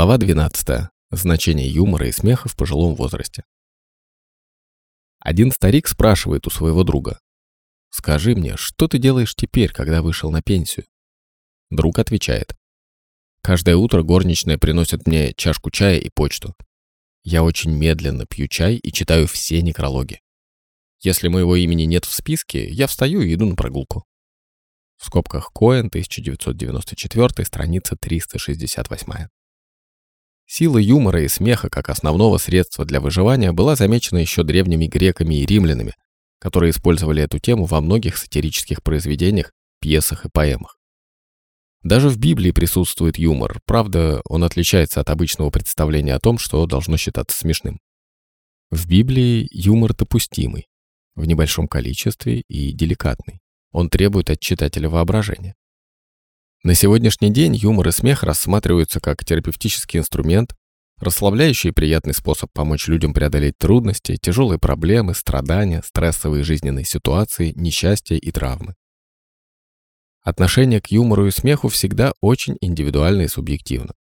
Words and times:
Глава 0.00 0.16
12. 0.16 0.88
Значение 1.10 1.68
юмора 1.68 2.08
и 2.08 2.12
смеха 2.12 2.48
в 2.48 2.56
пожилом 2.56 2.94
возрасте. 2.94 3.44
Один 5.18 5.52
старик 5.52 5.88
спрашивает 5.88 6.46
у 6.46 6.50
своего 6.50 6.84
друга. 6.84 7.20
«Скажи 7.90 8.34
мне, 8.34 8.56
что 8.56 8.88
ты 8.88 8.96
делаешь 8.96 9.34
теперь, 9.34 9.70
когда 9.70 10.00
вышел 10.00 10.30
на 10.30 10.40
пенсию?» 10.40 10.86
Друг 11.68 11.98
отвечает. 11.98 12.56
«Каждое 13.42 13.76
утро 13.76 14.02
горничная 14.02 14.56
приносит 14.56 15.06
мне 15.06 15.34
чашку 15.34 15.70
чая 15.70 15.98
и 15.98 16.08
почту. 16.08 16.54
Я 17.22 17.42
очень 17.42 17.70
медленно 17.70 18.24
пью 18.24 18.48
чай 18.48 18.76
и 18.76 18.92
читаю 18.92 19.26
все 19.26 19.60
некрологи. 19.60 20.22
Если 21.02 21.28
моего 21.28 21.56
имени 21.56 21.82
нет 21.82 22.06
в 22.06 22.14
списке, 22.14 22.70
я 22.70 22.86
встаю 22.86 23.20
и 23.20 23.34
иду 23.34 23.44
на 23.44 23.54
прогулку». 23.54 24.06
В 24.96 25.04
скобках 25.04 25.52
Коэн, 25.52 25.88
1994, 25.88 27.44
страница 27.44 27.96
368. 28.00 29.28
Сила 30.52 30.78
юмора 30.78 31.22
и 31.22 31.28
смеха 31.28 31.68
как 31.70 31.90
основного 31.90 32.36
средства 32.38 32.84
для 32.84 33.00
выживания 33.00 33.52
была 33.52 33.76
замечена 33.76 34.18
еще 34.18 34.42
древними 34.42 34.86
греками 34.86 35.36
и 35.36 35.46
римлянами, 35.46 35.94
которые 36.40 36.72
использовали 36.72 37.22
эту 37.22 37.38
тему 37.38 37.66
во 37.66 37.80
многих 37.80 38.16
сатирических 38.16 38.82
произведениях, 38.82 39.52
пьесах 39.80 40.24
и 40.24 40.28
поэмах. 40.28 40.76
Даже 41.84 42.08
в 42.08 42.18
Библии 42.18 42.50
присутствует 42.50 43.16
юмор, 43.16 43.60
правда, 43.64 44.22
он 44.24 44.42
отличается 44.42 45.00
от 45.00 45.08
обычного 45.10 45.50
представления 45.50 46.16
о 46.16 46.20
том, 46.20 46.36
что 46.36 46.66
должно 46.66 46.96
считаться 46.96 47.38
смешным. 47.38 47.78
В 48.72 48.88
Библии 48.88 49.46
юмор 49.52 49.94
допустимый, 49.94 50.66
в 51.14 51.26
небольшом 51.26 51.68
количестве 51.68 52.40
и 52.48 52.72
деликатный. 52.72 53.38
Он 53.70 53.88
требует 53.88 54.30
от 54.30 54.40
читателя 54.40 54.88
воображения. 54.88 55.54
На 56.62 56.74
сегодняшний 56.74 57.30
день 57.30 57.54
юмор 57.54 57.88
и 57.88 57.90
смех 57.90 58.22
рассматриваются 58.22 59.00
как 59.00 59.24
терапевтический 59.24 59.98
инструмент, 59.98 60.54
расслабляющий 60.98 61.70
и 61.70 61.72
приятный 61.72 62.12
способ 62.12 62.52
помочь 62.52 62.86
людям 62.86 63.14
преодолеть 63.14 63.56
трудности, 63.56 64.18
тяжелые 64.20 64.58
проблемы, 64.58 65.14
страдания, 65.14 65.82
стрессовые 65.82 66.44
жизненные 66.44 66.84
ситуации, 66.84 67.54
несчастья 67.56 68.16
и 68.16 68.30
травмы. 68.30 68.74
Отношение 70.22 70.82
к 70.82 70.88
юмору 70.88 71.26
и 71.26 71.30
смеху 71.30 71.68
всегда 71.68 72.12
очень 72.20 72.58
индивидуально 72.60 73.22
и 73.22 73.28
субъективно. 73.28 73.94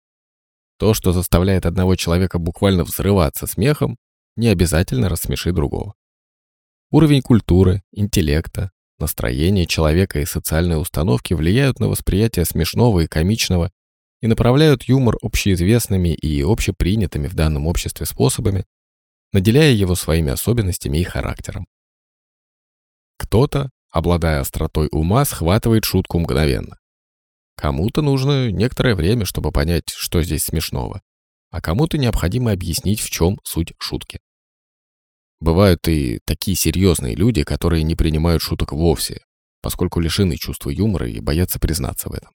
То, 0.79 0.95
что 0.95 1.13
заставляет 1.13 1.65
одного 1.65 1.95
человека 1.95 2.41
буквально 2.41 2.83
взрываться 2.83 3.47
смехом, 3.47 3.97
не 4.35 4.49
обязательно 4.49 5.09
рассмешит 5.09 5.55
другого. 5.55 5.95
Уровень 6.91 7.23
культуры, 7.23 7.83
интеллекта, 7.93 8.73
Настроение 8.99 9.67
человека 9.67 10.19
и 10.21 10.27
социальные 10.27 10.79
установки 10.79 11.33
влияют 11.33 11.79
на 11.79 11.89
восприятие 11.89 12.45
смешного 12.45 13.01
и 13.01 13.07
комичного 13.07 13.71
и 14.21 14.27
направляют 14.27 14.85
юмор 14.85 15.17
общеизвестными 15.23 16.09
и 16.09 16.43
общепринятыми 16.43 17.29
в 17.29 17.35
данном 17.35 17.69
обществе 17.69 18.07
способами, 18.07 18.65
наделяя 19.33 19.71
его 19.71 19.95
своими 19.95 20.33
особенностями 20.33 20.99
и 20.99 21.05
характером. 21.05 21.67
Кто-то, 23.19 23.71
обладая 23.91 24.41
остротой 24.41 24.89
ума, 24.91 25.25
схватывает 25.25 25.85
шутку 25.85 26.19
мгновенно. 26.19 26.77
Кому-то 27.57 28.03
нужно 28.03 28.51
некоторое 28.51 28.97
время, 28.97 29.25
чтобы 29.25 29.53
понять, 29.53 29.91
что 29.91 30.23
здесь 30.23 30.45
смешного, 30.45 31.03
а 31.51 31.61
кому-то 31.61 31.99
необходимо 31.99 32.51
объяснить, 32.51 33.01
в 33.01 33.11
чем 33.11 33.39
суть 33.45 33.73
шутки. 33.79 34.19
Бывают 35.41 35.87
и 35.89 36.21
такие 36.25 36.57
серьезные 36.57 37.15
люди, 37.15 37.45
которые 37.45 37.85
не 37.85 37.95
принимают 37.95 38.43
шуток 38.43 38.73
вовсе, 38.73 39.23
поскольку 39.63 40.01
лишены 40.01 40.37
чувства 40.37 40.71
юмора 40.71 41.09
и 41.09 41.21
боятся 41.21 41.59
признаться 41.59 42.09
в 42.09 42.13
этом. 42.13 42.33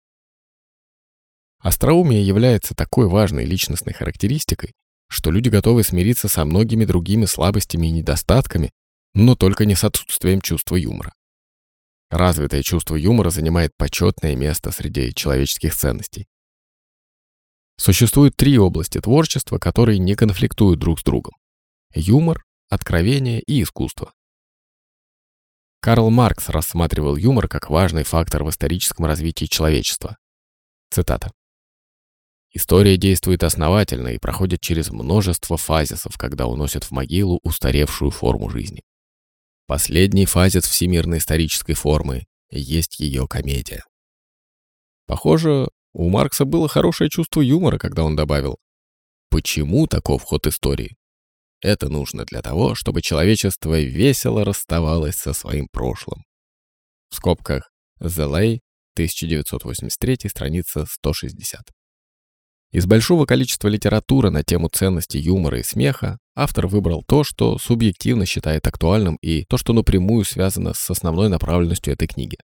Остроумие 1.61 2.25
является 2.25 2.75
такой 2.75 3.09
важной 3.09 3.45
личностной 3.45 3.93
характеристикой, 3.93 4.73
что 5.09 5.31
люди 5.31 5.49
готовы 5.49 5.83
смириться 5.83 6.29
со 6.29 6.45
многими 6.45 6.85
другими 6.85 7.25
слабостями 7.25 7.87
и 7.87 7.93
недостатками, 7.93 8.71
но 9.15 9.35
только 9.35 9.65
не 9.65 9.75
с 9.75 9.85
отсутствием 9.85 10.41
чувства 10.41 10.77
юмора. 10.77 11.13
Развитое 12.11 12.63
чувство 12.63 12.95
юмора 12.95 13.31
занимает 13.31 13.73
почетное 13.77 14.35
место 14.35 14.71
среди 14.71 15.13
человеческих 15.15 15.75
ценностей. 15.75 16.27
Существует 17.77 18.37
три 18.37 18.59
области 18.59 19.01
творчества, 19.01 19.59
которые 19.59 19.99
не 19.99 20.15
конфликтуют 20.15 20.81
друг 20.81 21.01
с 21.01 21.03
другом. 21.05 21.35
Юмор, 21.95 22.45
откровение 22.69 23.41
и 23.41 23.63
искусство. 23.63 24.13
Карл 25.81 26.11
Маркс 26.11 26.49
рассматривал 26.49 27.17
юмор 27.17 27.49
как 27.49 27.71
важный 27.71 28.03
фактор 28.03 28.45
в 28.45 28.51
историческом 28.51 29.07
развитии 29.07 29.47
человечества. 29.47 30.17
Цитата. 30.91 31.31
История 32.53 32.97
действует 32.97 33.45
основательно 33.45 34.09
и 34.09 34.19
проходит 34.19 34.61
через 34.61 34.91
множество 34.91 35.57
фазисов, 35.57 36.17
когда 36.17 36.47
уносит 36.47 36.85
в 36.85 36.91
могилу 36.91 37.41
устаревшую 37.43 38.11
форму 38.11 38.49
жизни. 38.49 38.83
Последний 39.67 40.27
фазис 40.27 40.65
всемирной 40.65 41.19
исторической 41.19 41.75
формы 41.75 42.27
есть 42.51 43.01
ее 43.01 43.29
комедия. 43.29 43.85
Похоже, 45.07 45.69
у 45.93 46.09
Маркса 46.09 46.45
было 46.45 46.69
хорошее 46.69 47.11
чувство 47.11 47.41
юмора, 47.41 47.79
когда 47.79 48.03
он 48.03 48.17
добавил 48.17 48.59
«Почему 49.31 49.87
таков 49.87 50.23
ход 50.23 50.47
истории? 50.47 50.97
Это 51.61 51.89
нужно 51.89 52.25
для 52.25 52.41
того, 52.41 52.75
чтобы 52.75 53.03
человечество 53.03 53.81
весело 53.81 54.45
расставалось 54.45 55.17
со 55.17 55.33
своим 55.33 55.67
прошлым. 55.73 56.25
В 57.11 57.17
скобках 57.17 57.71
Lay, 58.01 58.61
1983, 58.95 60.29
страница 60.29 60.87
160. 60.89 61.63
Из 62.71 62.85
большого 62.85 63.25
количества 63.25 63.69
литературы 63.69 64.31
на 64.31 64.45
тему 64.45 64.69
ценности 64.69 65.17
юмора 65.17 65.59
и 65.59 65.63
смеха 65.63 66.19
автор 66.37 66.67
выбрал 66.67 67.03
то, 67.03 67.25
что 67.25 67.59
субъективно 67.59 68.27
считает 68.27 68.67
актуальным 68.67 69.17
и 69.23 69.45
то, 69.45 69.57
что 69.57 69.73
напрямую 69.73 70.25
связано 70.25 70.75
с 70.75 70.91
основной 70.91 71.29
направленностью 71.31 71.95
этой 71.95 72.07
книги. 72.07 72.37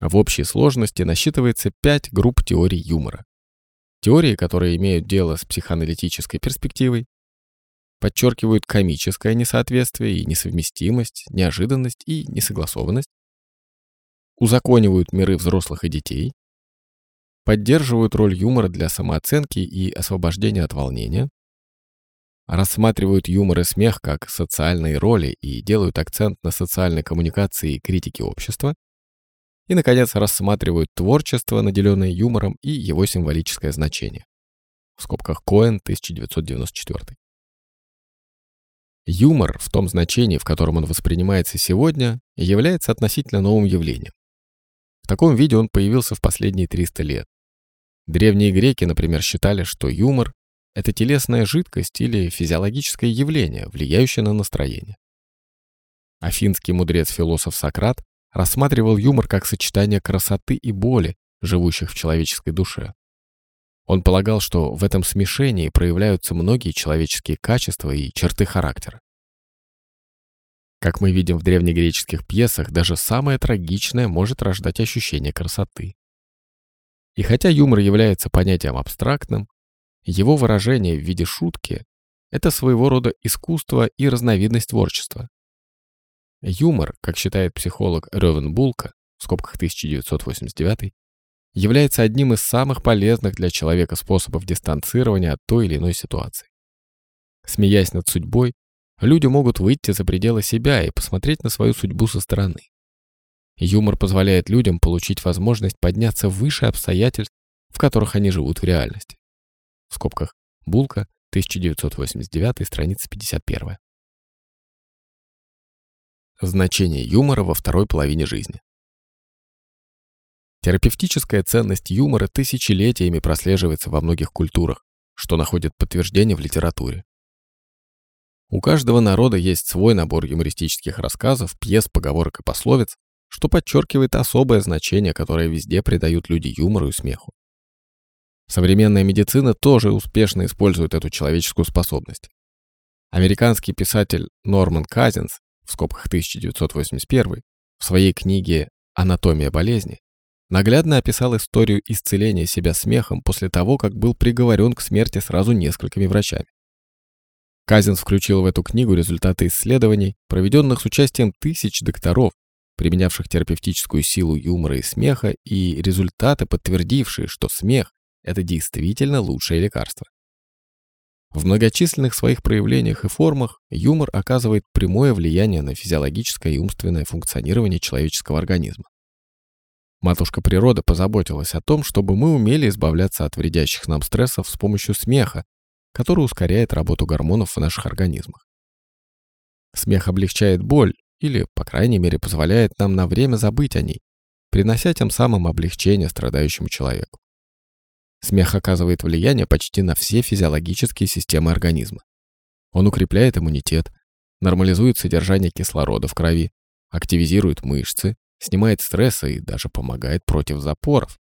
В 0.00 0.16
общей 0.16 0.44
сложности 0.44 1.02
насчитывается 1.02 1.72
пять 1.80 2.12
групп 2.12 2.44
теорий 2.44 2.80
юмора. 2.80 3.24
Теории, 4.02 4.34
которые 4.34 4.76
имеют 4.76 5.06
дело 5.06 5.36
с 5.36 5.44
психоаналитической 5.44 6.38
перспективой, 6.38 7.06
подчеркивают 8.02 8.66
комическое 8.66 9.32
несоответствие 9.32 10.16
и 10.16 10.26
несовместимость, 10.26 11.24
неожиданность 11.30 12.02
и 12.04 12.24
несогласованность, 12.26 13.08
узаконивают 14.38 15.12
миры 15.12 15.36
взрослых 15.36 15.84
и 15.84 15.88
детей, 15.88 16.32
поддерживают 17.44 18.16
роль 18.16 18.34
юмора 18.34 18.68
для 18.68 18.88
самооценки 18.88 19.60
и 19.60 19.92
освобождения 19.92 20.64
от 20.64 20.72
волнения, 20.72 21.28
рассматривают 22.48 23.28
юмор 23.28 23.60
и 23.60 23.64
смех 23.64 24.00
как 24.00 24.28
социальные 24.28 24.98
роли 24.98 25.36
и 25.40 25.62
делают 25.62 25.96
акцент 25.96 26.38
на 26.42 26.50
социальной 26.50 27.04
коммуникации 27.04 27.74
и 27.74 27.80
критике 27.80 28.24
общества, 28.24 28.74
и, 29.68 29.76
наконец, 29.76 30.16
рассматривают 30.16 30.88
творчество, 30.92 31.62
наделенное 31.62 32.10
юмором 32.10 32.56
и 32.62 32.70
его 32.70 33.06
символическое 33.06 33.70
значение. 33.70 34.24
В 34.96 35.04
скобках 35.04 35.44
Коэн, 35.44 35.76
1994. 35.76 37.16
Юмор, 39.04 39.58
в 39.58 39.68
том 39.68 39.88
значении, 39.88 40.38
в 40.38 40.44
котором 40.44 40.76
он 40.76 40.84
воспринимается 40.84 41.58
сегодня, 41.58 42.20
является 42.36 42.92
относительно 42.92 43.40
новым 43.40 43.64
явлением. 43.64 44.12
В 45.02 45.08
таком 45.08 45.34
виде 45.34 45.56
он 45.56 45.68
появился 45.68 46.14
в 46.14 46.20
последние 46.20 46.68
300 46.68 47.02
лет. 47.02 47.26
Древние 48.06 48.52
греки, 48.52 48.84
например, 48.84 49.22
считали, 49.22 49.64
что 49.64 49.88
юмор– 49.88 50.32
это 50.74 50.92
телесная 50.92 51.46
жидкость 51.46 52.00
или 52.00 52.28
физиологическое 52.28 53.10
явление, 53.10 53.68
влияющее 53.68 54.24
на 54.24 54.32
настроение. 54.32 54.96
Афинский 56.20 56.72
мудрец-философ 56.72 57.56
Сократ 57.56 58.02
рассматривал 58.32 58.96
юмор 58.96 59.26
как 59.26 59.44
сочетание 59.44 60.00
красоты 60.00 60.54
и 60.54 60.70
боли, 60.70 61.16
живущих 61.40 61.90
в 61.90 61.96
человеческой 61.96 62.52
душе. 62.52 62.94
Он 63.92 64.02
полагал, 64.02 64.40
что 64.40 64.72
в 64.72 64.84
этом 64.84 65.04
смешении 65.04 65.68
проявляются 65.68 66.34
многие 66.34 66.70
человеческие 66.70 67.36
качества 67.36 67.90
и 67.90 68.10
черты 68.14 68.46
характера. 68.46 69.02
Как 70.80 71.02
мы 71.02 71.12
видим 71.12 71.36
в 71.36 71.42
древнегреческих 71.42 72.26
пьесах, 72.26 72.70
даже 72.70 72.96
самое 72.96 73.36
трагичное 73.36 74.08
может 74.08 74.40
рождать 74.40 74.80
ощущение 74.80 75.34
красоты. 75.34 75.94
И 77.16 77.22
хотя 77.22 77.50
юмор 77.50 77.80
является 77.80 78.30
понятием 78.30 78.78
абстрактным, 78.78 79.46
его 80.04 80.36
выражение 80.36 80.96
в 80.96 81.02
виде 81.02 81.26
шутки– 81.26 81.84
это 82.30 82.50
своего 82.50 82.88
рода 82.88 83.12
искусство 83.22 83.90
и 83.98 84.08
разновидность 84.08 84.70
творчества. 84.70 85.28
Юмор, 86.40 86.94
как 87.02 87.18
считает 87.18 87.52
психолог 87.52 88.08
Ревен 88.10 88.54
Булка, 88.54 88.94
в 89.18 89.24
скобках 89.24 89.56
1989, 89.56 90.94
является 91.54 92.02
одним 92.02 92.32
из 92.32 92.40
самых 92.40 92.82
полезных 92.82 93.34
для 93.34 93.50
человека 93.50 93.96
способов 93.96 94.44
дистанцирования 94.44 95.32
от 95.32 95.40
той 95.46 95.66
или 95.66 95.76
иной 95.76 95.94
ситуации. 95.94 96.48
Смеясь 97.44 97.92
над 97.92 98.08
судьбой, 98.08 98.52
люди 99.00 99.26
могут 99.26 99.60
выйти 99.60 99.90
за 99.90 100.04
пределы 100.04 100.42
себя 100.42 100.82
и 100.82 100.90
посмотреть 100.90 101.42
на 101.42 101.50
свою 101.50 101.74
судьбу 101.74 102.06
со 102.06 102.20
стороны. 102.20 102.70
Юмор 103.56 103.96
позволяет 103.96 104.48
людям 104.48 104.78
получить 104.80 105.24
возможность 105.24 105.76
подняться 105.78 106.28
выше 106.28 106.66
обстоятельств, 106.66 107.34
в 107.68 107.78
которых 107.78 108.16
они 108.16 108.30
живут 108.30 108.60
в 108.60 108.64
реальности. 108.64 109.16
в 109.88 109.94
скобках 109.94 110.34
Булка, 110.64 111.06
1989, 111.30 112.66
страница 112.66 113.08
51. 113.08 113.76
Значение 116.40 117.04
юмора 117.04 117.42
во 117.42 117.54
второй 117.54 117.86
половине 117.86 118.26
жизни. 118.26 118.60
Терапевтическая 120.62 121.42
ценность 121.42 121.90
юмора 121.90 122.28
тысячелетиями 122.28 123.18
прослеживается 123.18 123.90
во 123.90 124.00
многих 124.00 124.32
культурах, 124.32 124.84
что 125.14 125.36
находит 125.36 125.72
подтверждение 125.76 126.36
в 126.36 126.40
литературе. 126.40 127.02
У 128.48 128.60
каждого 128.60 129.00
народа 129.00 129.36
есть 129.36 129.66
свой 129.66 129.94
набор 129.94 130.24
юмористических 130.24 130.98
рассказов, 130.98 131.58
пьес, 131.58 131.88
поговорок 131.92 132.38
и 132.38 132.42
пословиц, 132.44 132.94
что 133.28 133.48
подчеркивает 133.48 134.14
особое 134.14 134.60
значение, 134.60 135.12
которое 135.12 135.48
везде 135.48 135.82
придают 135.82 136.28
люди 136.28 136.54
юмору 136.56 136.88
и 136.90 136.92
смеху. 136.92 137.32
Современная 138.46 139.02
медицина 139.02 139.54
тоже 139.54 139.90
успешно 139.90 140.44
использует 140.44 140.94
эту 140.94 141.10
человеческую 141.10 141.64
способность. 141.64 142.28
Американский 143.10 143.72
писатель 143.72 144.28
Норман 144.44 144.84
Казинс, 144.84 145.40
в 145.64 145.72
скобках 145.72 146.06
1981, 146.06 147.42
в 147.78 147.84
своей 147.84 148.12
книге 148.12 148.68
«Анатомия 148.94 149.50
болезни» 149.50 149.98
наглядно 150.52 150.98
описал 150.98 151.34
историю 151.34 151.80
исцеления 151.86 152.44
себя 152.44 152.74
смехом 152.74 153.22
после 153.22 153.48
того, 153.48 153.78
как 153.78 153.94
был 153.96 154.14
приговорен 154.14 154.74
к 154.74 154.82
смерти 154.82 155.18
сразу 155.18 155.52
несколькими 155.52 156.04
врачами. 156.04 156.44
Казинс 157.64 158.00
включил 158.00 158.42
в 158.42 158.44
эту 158.44 158.62
книгу 158.62 158.92
результаты 158.92 159.46
исследований, 159.46 160.14
проведенных 160.28 160.82
с 160.82 160.84
участием 160.84 161.32
тысяч 161.40 161.80
докторов, 161.80 162.32
применявших 162.76 163.30
терапевтическую 163.30 164.02
силу 164.02 164.34
юмора 164.34 164.76
и 164.76 164.82
смеха, 164.82 165.34
и 165.42 165.80
результаты, 165.80 166.44
подтвердившие, 166.44 167.28
что 167.28 167.48
смех– 167.48 167.90
это 168.22 168.42
действительно 168.42 169.22
лучшее 169.22 169.58
лекарство. 169.58 170.06
В 171.30 171.46
многочисленных 171.46 172.12
своих 172.12 172.42
проявлениях 172.42 173.06
и 173.06 173.08
формах 173.08 173.58
юмор 173.70 174.10
оказывает 174.12 174.64
прямое 174.74 175.14
влияние 175.14 175.62
на 175.62 175.74
физиологическое 175.74 176.52
и 176.52 176.58
умственное 176.58 177.06
функционирование 177.06 177.80
человеческого 177.80 178.38
организма. 178.38 178.84
Матушка 180.02 180.42
природа 180.42 180.82
позаботилась 180.82 181.54
о 181.54 181.60
том, 181.60 181.84
чтобы 181.84 182.16
мы 182.16 182.34
умели 182.34 182.68
избавляться 182.68 183.24
от 183.24 183.36
вредящих 183.36 183.86
нам 183.86 184.02
стрессов 184.02 184.48
с 184.48 184.56
помощью 184.56 184.94
смеха, 184.96 185.44
который 185.92 186.24
ускоряет 186.24 186.72
работу 186.72 187.06
гормонов 187.06 187.52
в 187.52 187.60
наших 187.60 187.86
организмах. 187.86 188.44
Смех 189.74 190.08
облегчает 190.08 190.60
боль 190.60 190.94
или, 191.20 191.46
по 191.54 191.64
крайней 191.64 191.98
мере, 191.98 192.18
позволяет 192.18 192.76
нам 192.80 192.96
на 192.96 193.06
время 193.06 193.36
забыть 193.36 193.76
о 193.76 193.82
ней, 193.82 194.00
принося 194.50 194.92
тем 194.92 195.08
самым 195.08 195.46
облегчение 195.46 196.08
страдающему 196.08 196.68
человеку. 196.68 197.20
Смех 198.20 198.56
оказывает 198.56 199.04
влияние 199.04 199.46
почти 199.46 199.82
на 199.82 199.94
все 199.94 200.20
физиологические 200.20 201.06
системы 201.06 201.52
организма. 201.52 202.02
Он 202.72 202.88
укрепляет 202.88 203.38
иммунитет, 203.38 203.92
нормализует 204.40 204.98
содержание 204.98 205.50
кислорода 205.50 206.08
в 206.08 206.14
крови, 206.14 206.50
активизирует 206.90 207.62
мышцы, 207.62 208.16
снимает 208.42 208.80
стресс 208.80 209.22
и 209.22 209.40
даже 209.40 209.68
помогает 209.68 210.24
против 210.24 210.58
запоров. 210.60 211.18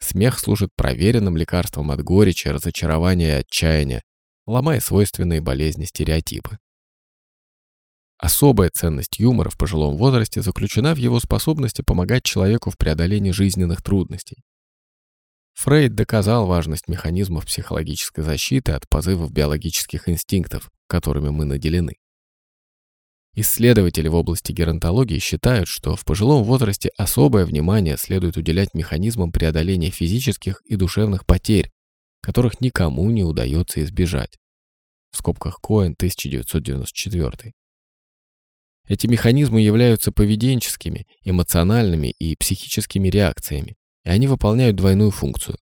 Смех 0.00 0.38
служит 0.38 0.70
проверенным 0.74 1.36
лекарством 1.36 1.90
от 1.90 2.02
горечи, 2.02 2.48
разочарования 2.48 3.36
и 3.36 3.40
отчаяния, 3.40 4.02
ломая 4.46 4.80
свойственные 4.80 5.40
болезни 5.40 5.84
стереотипы. 5.84 6.58
Особая 8.18 8.70
ценность 8.70 9.18
юмора 9.18 9.50
в 9.50 9.58
пожилом 9.58 9.96
возрасте 9.96 10.40
заключена 10.40 10.94
в 10.94 10.98
его 10.98 11.20
способности 11.20 11.82
помогать 11.82 12.24
человеку 12.24 12.70
в 12.70 12.78
преодолении 12.78 13.32
жизненных 13.32 13.82
трудностей. 13.82 14.42
Фрейд 15.54 15.94
доказал 15.94 16.46
важность 16.46 16.88
механизмов 16.88 17.46
психологической 17.46 18.24
защиты 18.24 18.72
от 18.72 18.88
позывов 18.88 19.30
биологических 19.30 20.08
инстинктов, 20.08 20.70
которыми 20.86 21.28
мы 21.30 21.44
наделены. 21.44 21.96
Исследователи 23.36 24.06
в 24.06 24.14
области 24.14 24.52
геронтологии 24.52 25.18
считают, 25.18 25.66
что 25.66 25.96
в 25.96 26.04
пожилом 26.04 26.44
возрасте 26.44 26.90
особое 26.96 27.44
внимание 27.44 27.96
следует 27.96 28.36
уделять 28.36 28.74
механизмам 28.74 29.32
преодоления 29.32 29.90
физических 29.90 30.62
и 30.66 30.76
душевных 30.76 31.26
потерь, 31.26 31.72
которых 32.20 32.60
никому 32.60 33.10
не 33.10 33.24
удается 33.24 33.82
избежать. 33.82 34.38
В 35.10 35.16
скобках 35.16 35.58
Коэн, 35.60 35.94
1994. 35.94 37.52
Эти 38.86 39.06
механизмы 39.08 39.62
являются 39.62 40.12
поведенческими, 40.12 41.06
эмоциональными 41.22 42.14
и 42.18 42.36
психическими 42.36 43.08
реакциями, 43.08 43.76
и 44.04 44.10
они 44.10 44.28
выполняют 44.28 44.76
двойную 44.76 45.10
функцию. 45.10 45.56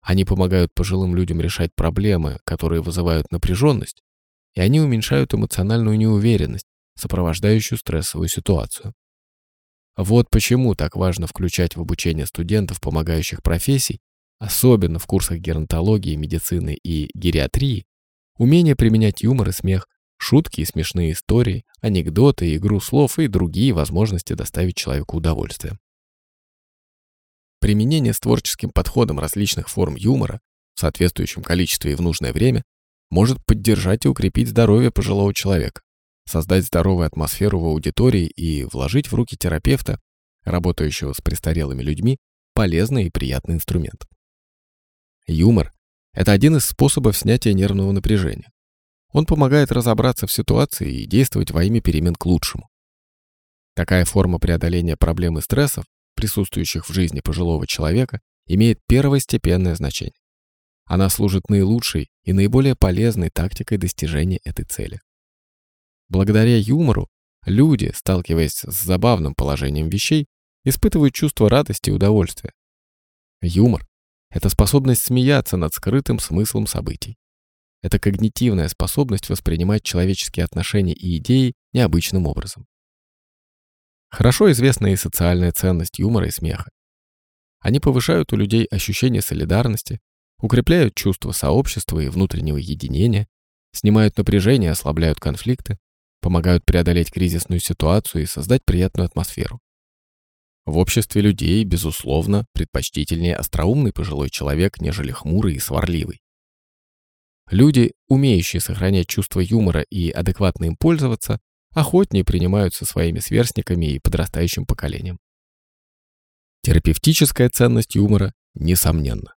Они 0.00 0.24
помогают 0.24 0.72
пожилым 0.74 1.14
людям 1.14 1.40
решать 1.40 1.70
проблемы, 1.74 2.38
которые 2.44 2.82
вызывают 2.82 3.30
напряженность, 3.30 4.02
и 4.54 4.60
они 4.60 4.80
уменьшают 4.80 5.34
эмоциональную 5.34 5.98
неуверенность, 5.98 6.66
сопровождающую 6.96 7.78
стрессовую 7.78 8.28
ситуацию. 8.28 8.92
Вот 9.96 10.28
почему 10.30 10.74
так 10.74 10.96
важно 10.96 11.26
включать 11.26 11.76
в 11.76 11.80
обучение 11.80 12.26
студентов 12.26 12.80
помогающих 12.80 13.42
профессий, 13.42 14.00
особенно 14.38 14.98
в 14.98 15.06
курсах 15.06 15.38
геронтологии, 15.38 16.16
медицины 16.16 16.76
и 16.82 17.08
гериатрии, 17.14 17.86
умение 18.36 18.76
применять 18.76 19.22
юмор 19.22 19.48
и 19.48 19.52
смех, 19.52 19.86
шутки 20.18 20.60
и 20.60 20.66
смешные 20.66 21.12
истории, 21.12 21.64
анекдоты, 21.80 22.54
игру 22.56 22.80
слов 22.80 23.18
и 23.18 23.28
другие 23.28 23.72
возможности 23.72 24.34
доставить 24.34 24.76
человеку 24.76 25.16
удовольствие. 25.16 25.78
Применение 27.60 28.12
с 28.12 28.20
творческим 28.20 28.70
подходом 28.70 29.18
различных 29.18 29.70
форм 29.70 29.96
юмора 29.96 30.40
в 30.74 30.80
соответствующем 30.80 31.42
количестве 31.42 31.92
и 31.92 31.94
в 31.94 32.02
нужное 32.02 32.34
время 32.34 32.62
может 33.10 33.38
поддержать 33.46 34.04
и 34.04 34.08
укрепить 34.08 34.48
здоровье 34.48 34.90
пожилого 34.90 35.32
человека 35.32 35.80
создать 36.26 36.64
здоровую 36.64 37.06
атмосферу 37.06 37.60
в 37.60 37.64
аудитории 37.64 38.26
и 38.26 38.64
вложить 38.64 39.10
в 39.10 39.14
руки 39.14 39.36
терапевта, 39.36 40.00
работающего 40.44 41.12
с 41.12 41.20
престарелыми 41.20 41.82
людьми, 41.82 42.18
полезный 42.54 43.06
и 43.06 43.10
приятный 43.10 43.54
инструмент. 43.54 44.06
Юмор– 45.26 45.72
это 46.12 46.32
один 46.32 46.56
из 46.56 46.66
способов 46.66 47.16
снятия 47.16 47.52
нервного 47.52 47.92
напряжения. 47.92 48.50
Он 49.12 49.26
помогает 49.26 49.72
разобраться 49.72 50.26
в 50.26 50.32
ситуации 50.32 51.02
и 51.02 51.06
действовать 51.06 51.50
во 51.50 51.64
имя 51.64 51.80
перемен 51.80 52.14
к 52.14 52.26
лучшему. 52.26 52.68
Такая 53.74 54.04
форма 54.04 54.38
преодоления 54.38 54.96
проблем 54.96 55.38
и 55.38 55.42
стрессов, 55.42 55.84
присутствующих 56.14 56.88
в 56.88 56.92
жизни 56.92 57.20
пожилого 57.20 57.66
человека, 57.66 58.20
имеет 58.46 58.80
первостепенное 58.86 59.74
значение. 59.74 60.14
Она 60.86 61.10
служит 61.10 61.48
наилучшей 61.50 62.08
и 62.22 62.32
наиболее 62.32 62.76
полезной 62.76 63.28
тактикой 63.28 63.76
достижения 63.76 64.38
этой 64.44 64.64
цели. 64.64 65.00
Благодаря 66.08 66.56
юмору 66.56 67.08
люди, 67.44 67.92
сталкиваясь 67.94 68.62
с 68.62 68.82
забавным 68.82 69.34
положением 69.34 69.88
вещей, 69.88 70.26
испытывают 70.64 71.14
чувство 71.14 71.48
радости 71.48 71.90
и 71.90 71.92
удовольствия. 71.92 72.52
Юмор– 73.40 73.86
это 74.30 74.48
способность 74.48 75.02
смеяться 75.02 75.56
над 75.56 75.72
скрытым 75.74 76.18
смыслом 76.18 76.66
событий. 76.66 77.16
Это 77.82 77.98
когнитивная 77.98 78.68
способность 78.68 79.28
воспринимать 79.28 79.84
человеческие 79.84 80.44
отношения 80.44 80.94
и 80.94 81.18
идеи 81.18 81.54
необычным 81.72 82.26
образом. 82.26 82.66
Хорошо 84.10 84.50
известна 84.50 84.88
и 84.88 84.96
социальная 84.96 85.52
ценность 85.52 85.98
юмора 85.98 86.26
и 86.26 86.30
смеха. 86.30 86.70
Они 87.60 87.80
повышают 87.80 88.32
у 88.32 88.36
людей 88.36 88.66
ощущение 88.70 89.22
солидарности, 89.22 90.00
укрепляют 90.38 90.94
чувство 90.94 91.32
сообщества 91.32 92.00
и 92.00 92.08
внутреннего 92.08 92.56
единения, 92.56 93.26
снимают 93.72 94.16
напряжение, 94.16 94.70
ослабляют 94.70 95.20
конфликты, 95.20 95.78
помогают 96.26 96.64
преодолеть 96.66 97.12
кризисную 97.12 97.60
ситуацию 97.60 98.24
и 98.24 98.26
создать 98.26 98.64
приятную 98.64 99.06
атмосферу. 99.06 99.60
В 100.64 100.76
обществе 100.76 101.22
людей, 101.22 101.62
безусловно, 101.62 102.46
предпочтительнее 102.52 103.36
остроумный 103.36 103.92
пожилой 103.92 104.28
человек, 104.28 104.80
нежели 104.80 105.12
хмурый 105.12 105.54
и 105.54 105.60
сварливый. 105.60 106.20
Люди, 107.48 107.92
умеющие 108.08 108.58
сохранять 108.58 109.06
чувство 109.06 109.38
юмора 109.38 109.82
и 109.82 110.10
адекватно 110.10 110.64
им 110.64 110.74
пользоваться, 110.76 111.38
охотнее 111.70 112.24
принимаются 112.24 112.86
своими 112.86 113.20
сверстниками 113.20 113.86
и 113.86 114.00
подрастающим 114.00 114.66
поколением. 114.66 115.20
Терапевтическая 116.62 117.50
ценность 117.50 117.94
юмора 117.94 118.34
несомненна. 118.54 119.32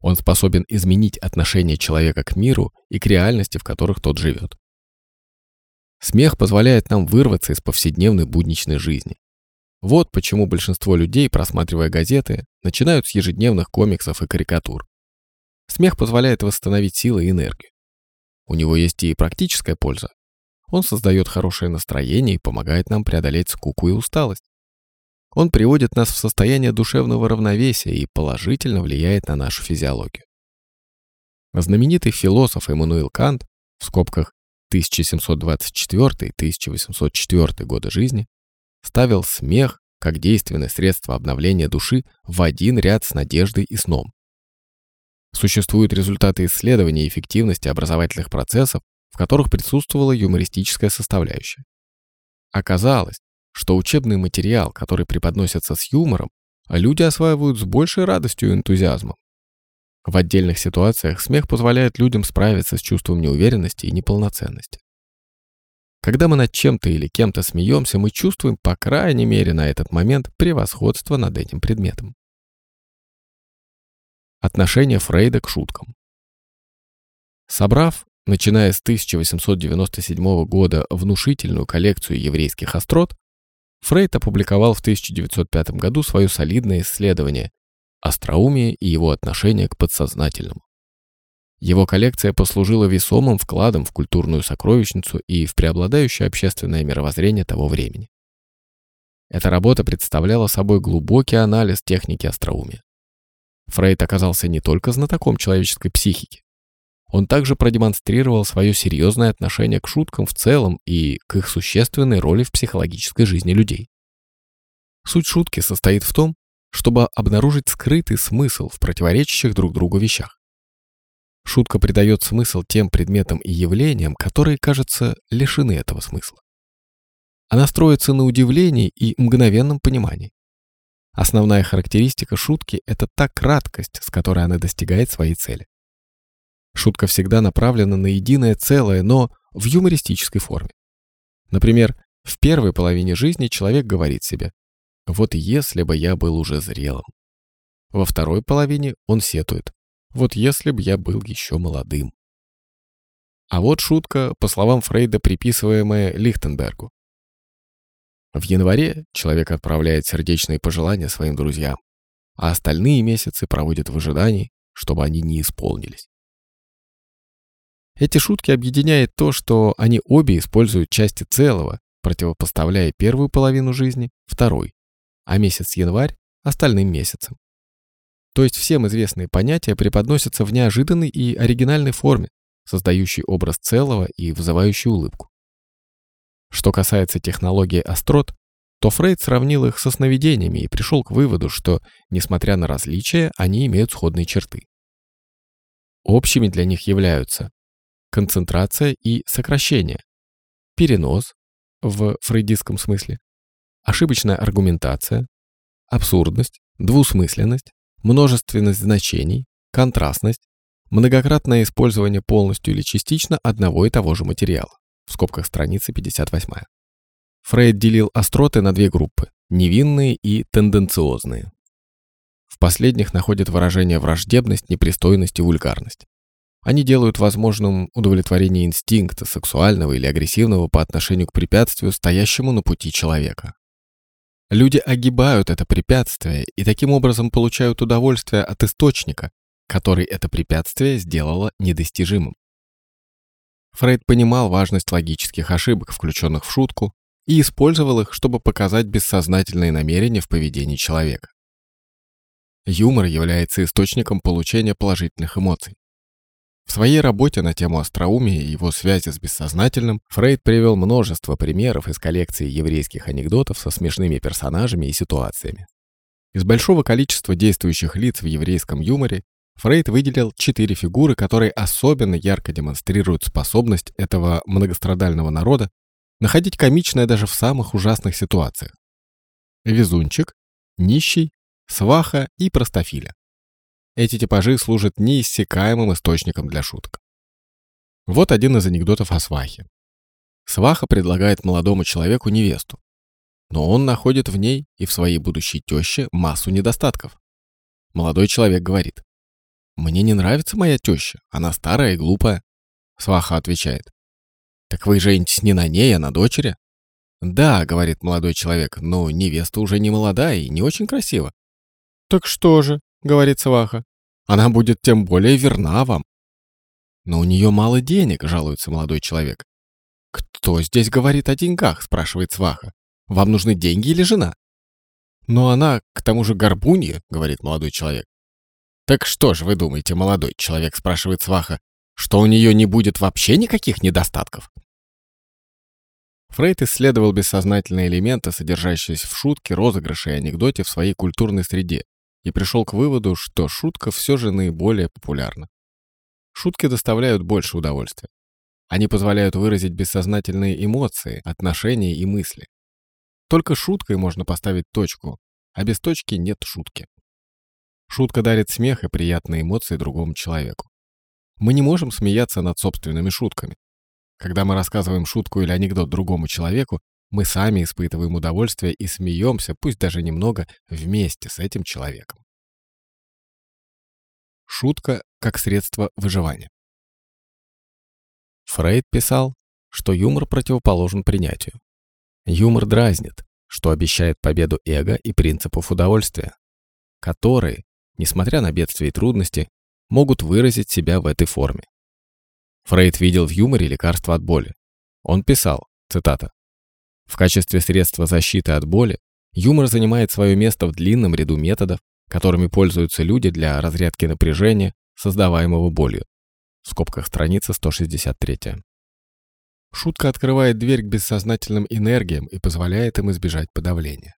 Он 0.00 0.16
способен 0.16 0.64
изменить 0.68 1.18
отношение 1.18 1.76
человека 1.76 2.24
к 2.24 2.34
миру 2.34 2.72
и 2.88 2.98
к 2.98 3.04
реальности, 3.04 3.58
в 3.58 3.62
которых 3.62 4.00
тот 4.00 4.16
живет. 4.16 4.56
Смех 6.04 6.36
позволяет 6.36 6.90
нам 6.90 7.06
вырваться 7.06 7.54
из 7.54 7.62
повседневной 7.62 8.26
будничной 8.26 8.76
жизни. 8.76 9.16
Вот 9.80 10.10
почему 10.12 10.46
большинство 10.46 10.96
людей, 10.96 11.30
просматривая 11.30 11.88
газеты, 11.88 12.44
начинают 12.62 13.06
с 13.06 13.14
ежедневных 13.14 13.70
комиксов 13.70 14.20
и 14.20 14.26
карикатур. 14.26 14.84
Смех 15.66 15.96
позволяет 15.96 16.42
восстановить 16.42 16.94
силы 16.94 17.24
и 17.24 17.30
энергию. 17.30 17.70
У 18.46 18.54
него 18.54 18.76
есть 18.76 19.02
и 19.02 19.14
практическая 19.14 19.76
польза. 19.76 20.10
Он 20.70 20.82
создает 20.82 21.26
хорошее 21.26 21.70
настроение 21.70 22.36
и 22.36 22.40
помогает 22.40 22.90
нам 22.90 23.02
преодолеть 23.02 23.48
скуку 23.48 23.88
и 23.88 23.92
усталость. 23.92 24.44
Он 25.30 25.50
приводит 25.50 25.96
нас 25.96 26.10
в 26.10 26.18
состояние 26.18 26.72
душевного 26.72 27.30
равновесия 27.30 27.94
и 27.94 28.06
положительно 28.12 28.82
влияет 28.82 29.26
на 29.28 29.36
нашу 29.36 29.62
физиологию. 29.62 30.26
Знаменитый 31.54 32.12
философ 32.12 32.68
Эммануил 32.68 33.08
Кант, 33.08 33.46
в 33.78 33.86
скобках 33.86 34.33
1724-1804 34.74 37.64
годы 37.64 37.90
жизни, 37.90 38.26
ставил 38.82 39.22
смех 39.22 39.80
как 39.98 40.18
действенное 40.18 40.68
средство 40.68 41.14
обновления 41.14 41.68
души 41.68 42.04
в 42.24 42.42
один 42.42 42.78
ряд 42.78 43.04
с 43.04 43.14
надеждой 43.14 43.64
и 43.64 43.76
сном. 43.76 44.12
Существуют 45.32 45.92
результаты 45.92 46.44
исследования 46.44 47.08
эффективности 47.08 47.68
образовательных 47.68 48.30
процессов, 48.30 48.82
в 49.10 49.16
которых 49.16 49.50
присутствовала 49.50 50.12
юмористическая 50.12 50.90
составляющая. 50.90 51.64
Оказалось, 52.52 53.18
что 53.52 53.76
учебный 53.76 54.16
материал, 54.16 54.72
который 54.72 55.06
преподносится 55.06 55.74
с 55.74 55.92
юмором, 55.92 56.30
люди 56.68 57.02
осваивают 57.02 57.58
с 57.58 57.64
большей 57.64 58.04
радостью 58.04 58.50
и 58.50 58.52
энтузиазмом. 58.52 59.16
В 60.04 60.16
отдельных 60.18 60.58
ситуациях 60.58 61.20
смех 61.20 61.48
позволяет 61.48 61.98
людям 61.98 62.24
справиться 62.24 62.76
с 62.76 62.80
чувством 62.80 63.20
неуверенности 63.20 63.86
и 63.86 63.90
неполноценности. 63.90 64.80
Когда 66.02 66.28
мы 66.28 66.36
над 66.36 66.52
чем-то 66.52 66.90
или 66.90 67.08
кем-то 67.08 67.42
смеемся, 67.42 67.98
мы 67.98 68.10
чувствуем, 68.10 68.58
по 68.60 68.76
крайней 68.76 69.24
мере, 69.24 69.54
на 69.54 69.66
этот 69.66 69.90
момент 69.90 70.28
превосходство 70.36 71.16
над 71.16 71.38
этим 71.38 71.62
предметом. 71.62 72.14
Отношение 74.40 74.98
Фрейда 74.98 75.40
к 75.40 75.48
шуткам. 75.48 75.94
Собрав, 77.46 78.04
начиная 78.26 78.72
с 78.72 78.80
1897 78.82 80.44
года, 80.44 80.84
внушительную 80.90 81.64
коллекцию 81.64 82.20
еврейских 82.20 82.74
острот, 82.74 83.16
Фрейд 83.80 84.14
опубликовал 84.14 84.74
в 84.74 84.80
1905 84.80 85.70
году 85.70 86.02
свое 86.02 86.28
солидное 86.28 86.82
исследование 86.82 87.50
«Остроумие 88.04 88.74
и 88.74 88.86
его 88.86 89.10
отношение 89.10 89.68
к 89.68 89.76
подсознательному». 89.76 90.62
Его 91.58 91.86
коллекция 91.86 92.32
послужила 92.32 92.84
весомым 92.84 93.38
вкладом 93.38 93.84
в 93.84 93.92
культурную 93.92 94.42
сокровищницу 94.42 95.20
и 95.26 95.46
в 95.46 95.54
преобладающее 95.54 96.28
общественное 96.28 96.84
мировоззрение 96.84 97.44
того 97.46 97.66
времени. 97.66 98.10
Эта 99.30 99.48
работа 99.48 99.82
представляла 99.82 100.46
собой 100.46 100.80
глубокий 100.80 101.36
анализ 101.36 101.80
техники 101.82 102.26
остроумия. 102.26 102.82
Фрейд 103.68 104.02
оказался 104.02 104.46
не 104.46 104.60
только 104.60 104.92
знатоком 104.92 105.38
человеческой 105.38 105.90
психики. 105.90 106.42
Он 107.10 107.26
также 107.26 107.56
продемонстрировал 107.56 108.44
свое 108.44 108.74
серьезное 108.74 109.30
отношение 109.30 109.80
к 109.80 109.88
шуткам 109.88 110.26
в 110.26 110.34
целом 110.34 110.78
и 110.84 111.18
к 111.26 111.36
их 111.36 111.48
существенной 111.48 112.18
роли 112.18 112.42
в 112.42 112.52
психологической 112.52 113.24
жизни 113.24 113.52
людей. 113.52 113.88
Суть 115.06 115.26
шутки 115.26 115.60
состоит 115.60 116.02
в 116.02 116.12
том, 116.12 116.34
чтобы 116.74 117.06
обнаружить 117.14 117.68
скрытый 117.68 118.18
смысл 118.18 118.68
в 118.68 118.80
противоречащих 118.80 119.54
друг 119.54 119.72
другу 119.72 119.98
вещах. 119.98 120.40
Шутка 121.46 121.78
придает 121.78 122.24
смысл 122.24 122.64
тем 122.66 122.90
предметам 122.90 123.38
и 123.38 123.52
явлениям, 123.52 124.16
которые, 124.16 124.58
кажется, 124.58 125.14
лишены 125.30 125.72
этого 125.72 126.00
смысла. 126.00 126.38
Она 127.48 127.68
строится 127.68 128.12
на 128.12 128.24
удивлении 128.24 128.88
и 128.88 129.14
мгновенном 129.22 129.78
понимании. 129.78 130.32
Основная 131.12 131.62
характеристика 131.62 132.36
шутки– 132.36 132.82
это 132.86 133.06
та 133.14 133.28
краткость, 133.28 134.02
с 134.02 134.10
которой 134.10 134.44
она 134.44 134.58
достигает 134.58 135.08
своей 135.10 135.36
цели. 135.36 135.66
Шутка 136.74 137.06
всегда 137.06 137.40
направлена 137.40 137.96
на 137.96 138.08
единое 138.08 138.56
целое, 138.56 139.04
но 139.04 139.30
в 139.52 139.64
юмористической 139.66 140.40
форме. 140.40 140.70
Например, 141.52 141.94
в 142.24 142.36
первой 142.40 142.72
половине 142.72 143.14
жизни 143.14 143.46
человек 143.46 143.86
говорит 143.86 144.24
себе 144.24 144.50
«Вот 145.06 145.34
если 145.34 145.82
бы 145.82 145.96
я 145.96 146.16
был 146.16 146.36
уже 146.36 146.60
зрелым». 146.60 147.04
Во 147.90 148.04
второй 148.04 148.42
половине 148.42 148.94
он 149.06 149.20
сетует 149.20 149.74
вот 150.14 150.34
если 150.34 150.70
б 150.70 150.80
я 150.80 150.96
был 150.96 151.22
еще 151.22 151.58
молодым. 151.58 152.12
А 153.48 153.60
вот 153.60 153.80
шутка, 153.80 154.32
по 154.38 154.48
словам 154.48 154.80
Фрейда, 154.80 155.18
приписываемая 155.20 156.16
Лихтенбергу. 156.16 156.90
В 158.32 158.42
январе 158.44 159.04
человек 159.12 159.50
отправляет 159.50 160.06
сердечные 160.06 160.58
пожелания 160.58 161.08
своим 161.08 161.36
друзьям, 161.36 161.76
а 162.36 162.50
остальные 162.50 163.02
месяцы 163.02 163.46
проводит 163.46 163.90
в 163.90 163.96
ожидании, 163.96 164.50
чтобы 164.72 165.04
они 165.04 165.20
не 165.20 165.40
исполнились. 165.40 166.08
Эти 167.96 168.18
шутки 168.18 168.50
объединяет 168.50 169.14
то, 169.14 169.30
что 169.30 169.74
они 169.78 170.00
обе 170.04 170.38
используют 170.38 170.90
части 170.90 171.24
целого, 171.28 171.80
противопоставляя 172.02 172.92
первую 172.96 173.28
половину 173.28 173.72
жизни 173.72 174.10
второй, 174.26 174.72
а 175.24 175.38
месяц 175.38 175.76
январь 175.76 176.16
остальным 176.42 176.92
месяцам. 176.92 177.36
То 178.34 178.42
есть 178.42 178.56
всем 178.56 178.86
известные 178.86 179.28
понятия 179.28 179.76
преподносятся 179.76 180.44
в 180.44 180.52
неожиданной 180.52 181.08
и 181.08 181.36
оригинальной 181.36 181.92
форме, 181.92 182.28
создающей 182.64 183.22
образ 183.24 183.56
целого 183.56 184.08
и 184.16 184.32
вызывающей 184.32 184.90
улыбку. 184.90 185.30
Что 186.50 186.72
касается 186.72 187.20
технологии 187.20 187.80
острот, 187.80 188.34
то 188.80 188.90
Фрейд 188.90 189.20
сравнил 189.20 189.64
их 189.64 189.78
со 189.78 189.90
сновидениями 189.90 190.58
и 190.58 190.68
пришел 190.68 191.02
к 191.02 191.10
выводу, 191.10 191.48
что, 191.48 191.80
несмотря 192.10 192.56
на 192.56 192.66
различия, 192.66 193.32
они 193.36 193.66
имеют 193.66 193.92
сходные 193.92 194.26
черты. 194.26 194.66
Общими 196.02 196.48
для 196.48 196.64
них 196.64 196.86
являются 196.86 197.50
концентрация 198.10 198.94
и 199.02 199.22
сокращение, 199.26 200.00
перенос 200.76 201.34
в 201.82 202.16
фрейдистском 202.20 202.78
смысле, 202.78 203.18
ошибочная 203.84 204.36
аргументация, 204.36 205.28
абсурдность, 205.88 206.60
двусмысленность, 206.78 207.72
множественность 208.02 208.80
значений, 208.80 209.46
контрастность, 209.70 210.48
многократное 210.90 211.62
использование 211.62 212.22
полностью 212.22 212.74
или 212.74 212.82
частично 212.82 213.38
одного 213.42 213.86
и 213.86 213.90
того 213.90 214.14
же 214.14 214.24
материала. 214.24 214.78
В 215.06 215.12
скобках 215.12 215.46
страницы 215.46 215.92
58. 215.92 216.50
Фрейд 217.42 217.78
делил 217.78 218.10
остроты 218.14 218.62
на 218.62 218.72
две 218.72 218.88
группы– 218.88 219.30
невинные 219.50 220.14
и 220.14 220.44
тенденциозные. 220.50 221.52
В 222.46 222.58
последних 222.58 223.12
находят 223.12 223.48
выражение 223.50 223.98
враждебность, 223.98 224.70
непристойность 224.70 225.38
и 225.38 225.42
вульгарность. 225.42 226.06
Они 226.62 226.82
делают 226.82 227.18
возможным 227.18 227.90
удовлетворение 227.92 228.64
инстинкта, 228.64 229.26
сексуального 229.26 229.92
или 229.92 230.06
агрессивного 230.06 230.68
по 230.68 230.80
отношению 230.80 231.26
к 231.26 231.32
препятствию, 231.32 231.92
стоящему 231.92 232.52
на 232.52 232.62
пути 232.62 232.90
человека. 232.90 233.54
Люди 234.50 234.78
огибают 234.78 235.50
это 235.50 235.64
препятствие 235.64 236.44
и 236.56 236.64
таким 236.64 236.90
образом 236.90 237.30
получают 237.30 237.82
удовольствие 237.82 238.42
от 238.42 238.62
источника, 238.62 239.30
который 239.66 240.04
это 240.04 240.28
препятствие 240.28 240.98
сделало 240.98 241.52
недостижимым. 241.58 242.36
Фрейд 243.72 244.06
понимал 244.06 244.50
важность 244.50 244.92
логических 244.92 245.50
ошибок, 245.50 245.90
включенных 245.92 246.44
в 246.44 246.50
шутку, 246.50 246.94
и 247.26 247.40
использовал 247.40 248.00
их, 248.00 248.12
чтобы 248.12 248.38
показать 248.38 248.86
бессознательные 248.86 249.72
намерения 249.72 250.20
в 250.20 250.28
поведении 250.28 250.76
человека. 250.76 251.30
Юмор 252.66 253.06
является 253.06 253.64
источником 253.64 254.20
получения 254.20 254.74
положительных 254.74 255.36
эмоций. 255.36 255.74
В 256.66 256.72
своей 256.72 257.00
работе 257.00 257.42
на 257.42 257.54
тему 257.54 257.78
остроумия 257.78 258.40
и 258.40 258.46
его 258.46 258.72
связи 258.72 259.10
с 259.10 259.18
бессознательным 259.18 260.00
Фрейд 260.08 260.42
привел 260.42 260.76
множество 260.76 261.36
примеров 261.36 261.88
из 261.88 261.98
коллекции 261.98 262.48
еврейских 262.48 263.08
анекдотов 263.08 263.58
со 263.58 263.70
смешными 263.70 264.18
персонажами 264.18 264.86
и 264.86 264.92
ситуациями. 264.92 265.66
Из 266.32 266.42
большого 266.42 266.82
количества 266.82 267.36
действующих 267.36 267.96
лиц 267.96 268.22
в 268.22 268.26
еврейском 268.26 268.80
юморе 268.80 269.22
Фрейд 269.56 269.88
выделил 269.88 270.32
четыре 270.36 270.74
фигуры, 270.74 271.14
которые 271.14 271.52
особенно 271.52 272.16
ярко 272.16 272.52
демонстрируют 272.52 273.22
способность 273.22 273.92
этого 273.96 274.42
многострадального 274.46 275.30
народа 275.30 275.70
находить 276.20 276.56
комичное 276.56 277.06
даже 277.06 277.26
в 277.26 277.34
самых 277.34 277.74
ужасных 277.74 278.16
ситуациях. 278.16 278.72
Везунчик, 279.64 280.32
нищий, 280.76 281.30
сваха 281.68 282.28
и 282.36 282.50
простофиля. 282.50 283.14
Эти 283.96 284.18
типажи 284.18 284.58
служат 284.58 284.98
неиссякаемым 284.98 285.92
источником 285.92 286.48
для 286.48 286.62
шуток. 286.62 287.00
Вот 288.06 288.32
один 288.32 288.56
из 288.56 288.66
анекдотов 288.66 289.12
о 289.12 289.20
свахе. 289.20 289.66
Сваха 290.46 290.86
предлагает 290.86 291.44
молодому 291.44 291.84
человеку 291.84 292.28
невесту, 292.28 292.80
но 293.50 293.70
он 293.70 293.84
находит 293.84 294.28
в 294.28 294.36
ней 294.36 294.66
и 294.76 294.84
в 294.84 294.92
своей 294.92 295.18
будущей 295.18 295.62
теще 295.64 296.08
массу 296.10 296.50
недостатков. 296.50 297.16
Молодой 297.92 298.26
человек 298.26 298.62
говорит, 298.62 299.02
«Мне 299.76 300.02
не 300.02 300.12
нравится 300.12 300.56
моя 300.56 300.76
теща, 300.76 301.20
она 301.30 301.52
старая 301.52 301.94
и 301.94 301.96
глупая». 301.96 302.42
Сваха 302.98 303.36
отвечает, 303.36 303.92
«Так 304.68 304.86
вы 304.86 304.98
женитесь 304.98 305.42
не 305.42 305.52
на 305.52 305.68
ней, 305.68 305.94
а 305.94 306.00
на 306.00 306.10
дочери?» 306.10 306.56
«Да»,— 307.20 307.64
говорит 307.66 308.02
молодой 308.02 308.34
человек, 308.34 308.78
«но 308.78 309.08
невеста 309.10 309.60
уже 309.60 309.78
не 309.78 309.90
молодая 309.90 310.38
и 310.38 310.50
не 310.50 310.62
очень 310.62 310.86
красива». 310.86 311.32
«Так 312.08 312.26
что 312.26 312.60
же?» 312.60 312.80
Говорит 313.04 313.38
Сваха. 313.38 313.84
Она 314.26 314.48
будет 314.48 314.80
тем 314.82 315.04
более 315.04 315.36
верна 315.36 315.84
вам. 315.84 316.02
Но 317.04 317.20
у 317.20 317.24
нее 317.24 317.50
мало 317.50 317.80
денег, 317.80 318.24
жалуется 318.24 318.70
молодой 318.70 319.00
человек. 319.00 319.44
Кто 320.10 320.60
здесь 320.62 320.90
говорит 320.90 321.28
о 321.28 321.36
деньгах, 321.36 321.82
спрашивает 321.82 322.32
Сваха. 322.32 322.72
Вам 323.06 323.30
нужны 323.30 323.54
деньги 323.54 323.90
или 323.90 324.02
жена? 324.02 324.34
Но 325.26 325.50
она, 325.50 325.80
к 325.92 326.02
тому 326.02 326.24
же, 326.24 326.34
горбунья, 326.34 327.00
говорит 327.10 327.42
молодой 327.42 327.70
человек. 327.70 328.06
«Так 328.86 329.06
что 329.06 329.32
же 329.32 329.44
вы 329.44 329.56
думаете, 329.56 329.94
молодой 329.94 330.34
человек?»— 330.36 330.76
спрашивает 330.76 331.22
Сваха. 331.22 331.58
«Что 331.94 332.20
у 332.20 332.26
нее 332.26 332.52
не 332.52 332.66
будет 332.66 333.00
вообще 333.00 333.36
никаких 333.36 333.82
недостатков?» 333.82 334.50
Фрейд 336.28 336.62
исследовал 336.62 337.12
бессознательные 337.12 337.86
элементы, 337.86 338.32
содержащиеся 338.32 339.06
в 339.06 339.16
шутке, 339.16 339.54
розыгрыше 339.54 340.10
и 340.10 340.14
анекдоте 340.14 340.64
в 340.64 340.68
своей 340.68 340.92
культурной 340.92 341.44
среде, 341.44 341.84
и 342.24 342.30
пришел 342.30 342.64
к 342.64 342.72
выводу, 342.72 343.14
что 343.14 343.48
шутка 343.48 343.90
все 343.90 344.16
же 344.16 344.32
наиболее 344.32 344.88
популярна. 344.88 345.48
Шутки 346.32 346.66
доставляют 346.66 347.22
больше 347.22 347.56
удовольствия. 347.56 348.08
Они 348.68 348.88
позволяют 348.88 349.36
выразить 349.36 349.72
бессознательные 349.72 350.64
эмоции, 350.64 351.20
отношения 351.24 351.94
и 351.94 352.04
мысли. 352.06 352.46
Только 353.28 353.54
шуткой 353.54 353.96
можно 353.96 354.24
поставить 354.24 354.64
точку, 354.72 355.18
а 355.52 355.64
без 355.64 355.78
точки 355.80 356.14
нет 356.14 356.38
шутки. 356.42 356.86
Шутка 357.88 358.22
дарит 358.22 358.50
смех 358.50 358.82
и 358.82 358.88
приятные 358.88 359.42
эмоции 359.42 359.76
другому 359.76 360.14
человеку. 360.14 360.68
Мы 361.36 361.52
не 361.52 361.62
можем 361.62 361.90
смеяться 361.90 362.42
над 362.42 362.58
собственными 362.58 363.10
шутками. 363.10 363.54
Когда 364.16 364.44
мы 364.44 364.54
рассказываем 364.54 365.04
шутку 365.04 365.42
или 365.42 365.52
анекдот 365.52 365.90
другому 365.90 366.26
человеку, 366.26 366.80
мы 367.10 367.24
сами 367.24 367.62
испытываем 367.62 368.14
удовольствие 368.14 368.74
и 368.74 368.86
смеемся, 368.86 369.54
пусть 369.58 369.78
даже 369.78 370.02
немного, 370.02 370.46
вместе 370.68 371.28
с 371.28 371.38
этим 371.38 371.62
человеком. 371.62 372.20
Шутка 374.46 375.02
как 375.20 375.38
средство 375.38 375.90
выживания. 375.96 376.50
Фрейд 378.44 378.84
писал, 378.90 379.34
что 379.70 379.92
юмор 379.92 380.26
противоположен 380.26 381.02
принятию. 381.02 381.58
Юмор 382.26 382.66
дразнит, 382.66 383.24
что 383.46 383.70
обещает 383.70 384.20
победу 384.20 384.60
эго 384.64 384.94
и 384.94 385.12
принципов 385.12 385.70
удовольствия, 385.70 386.36
которые, 387.00 387.64
несмотря 387.96 388.40
на 388.40 388.52
бедствия 388.52 388.88
и 388.88 388.92
трудности, 388.92 389.48
могут 389.88 390.22
выразить 390.22 390.70
себя 390.70 391.00
в 391.00 391.06
этой 391.06 391.26
форме. 391.26 391.64
Фрейд 392.64 392.98
видел 393.00 393.26
в 393.26 393.30
юморе 393.30 393.68
лекарство 393.68 394.14
от 394.14 394.22
боли. 394.22 394.54
Он 395.02 395.22
писал, 395.22 395.66
цитата, 395.88 396.32
«В 397.06 397.16
качестве 397.16 397.60
средства 397.60 398.06
защиты 398.06 398.52
от 398.52 398.64
боли 398.64 398.98
юмор 399.32 399.66
занимает 399.66 400.10
свое 400.10 400.36
место 400.36 400.66
в 400.66 400.72
длинном 400.72 401.14
ряду 401.14 401.36
методов, 401.36 401.80
которыми 402.08 402.46
пользуются 402.46 403.02
люди 403.02 403.30
для 403.30 403.60
разрядки 403.60 404.06
напряжения, 404.06 404.74
создаваемого 404.96 405.70
болью». 405.70 406.04
В 406.62 406.70
скобках 406.70 407.06
страница 407.06 407.52
163. 407.52 408.62
Шутка 409.72 410.08
открывает 410.08 410.58
дверь 410.58 410.82
к 410.82 410.86
бессознательным 410.86 411.66
энергиям 411.68 412.26
и 412.26 412.38
позволяет 412.38 412.98
им 412.98 413.10
избежать 413.10 413.48
подавления. 413.52 414.14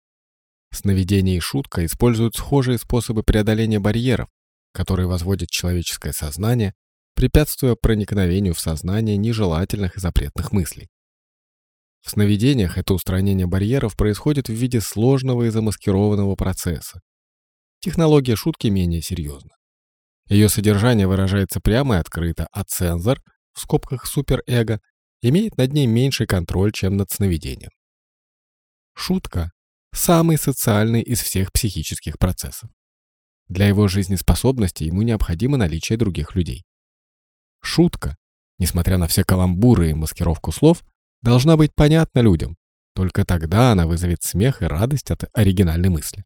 Сновидение 0.72 1.38
и 1.38 1.40
шутка 1.40 1.86
используют 1.86 2.36
схожие 2.36 2.78
способы 2.78 3.24
преодоления 3.24 3.80
барьеров, 3.80 4.28
которые 4.74 5.08
возводят 5.08 5.50
человеческое 5.50 6.12
сознание 6.12 6.74
препятствуя 7.16 7.76
проникновению 7.76 8.54
в 8.54 8.60
сознание 8.60 9.18
нежелательных 9.18 9.98
и 9.98 10.00
запретных 10.00 10.52
мыслей. 10.52 10.90
В 12.06 12.12
сновидениях 12.12 12.78
это 12.78 12.94
устранение 12.94 13.48
барьеров 13.48 13.98
происходит 13.98 14.48
в 14.48 14.54
виде 14.54 14.80
сложного 14.80 15.44
и 15.44 15.50
замаскированного 15.50 16.36
процесса. 16.36 17.02
Технология 17.80 18.36
шутки 18.36 18.68
менее 18.68 19.02
серьезна. 19.02 19.50
Ее 20.28 20.48
содержание 20.50 21.08
выражается 21.08 21.60
прямо 21.60 21.96
и 21.96 22.00
открыто, 22.00 22.48
а 22.52 22.64
цензор, 22.64 23.22
в 23.54 23.60
скобках 23.60 24.06
суперэго, 24.06 24.82
имеет 25.22 25.58
над 25.58 25.74
ней 25.74 25.88
меньший 25.88 26.28
контроль, 26.28 26.72
чем 26.72 26.96
над 26.96 27.10
сновидением. 27.10 27.72
Шутка– 28.94 29.52
самый 29.92 30.38
социальный 30.38 31.02
из 31.02 31.22
всех 31.22 31.52
психических 31.52 32.20
процессов. 32.20 32.70
Для 33.48 33.68
его 33.68 33.88
жизнеспособности 33.88 34.84
ему 34.84 35.02
необходимо 35.02 35.58
наличие 35.58 35.98
других 35.98 36.36
людей. 36.36 36.66
Шутка, 37.64 38.16
несмотря 38.60 39.00
на 39.00 39.08
все 39.08 39.24
каламбуры 39.24 39.90
и 39.90 39.94
маскировку 39.96 40.52
слов, 40.52 40.84
должна 41.26 41.58
быть 41.58 41.74
понятна 41.74 42.20
людям. 42.20 42.56
Только 42.94 43.26
тогда 43.26 43.72
она 43.72 43.88
вызовет 43.88 44.22
смех 44.22 44.62
и 44.62 44.66
радость 44.66 45.12
от 45.12 45.26
оригинальной 45.34 45.90
мысли. 45.90 46.24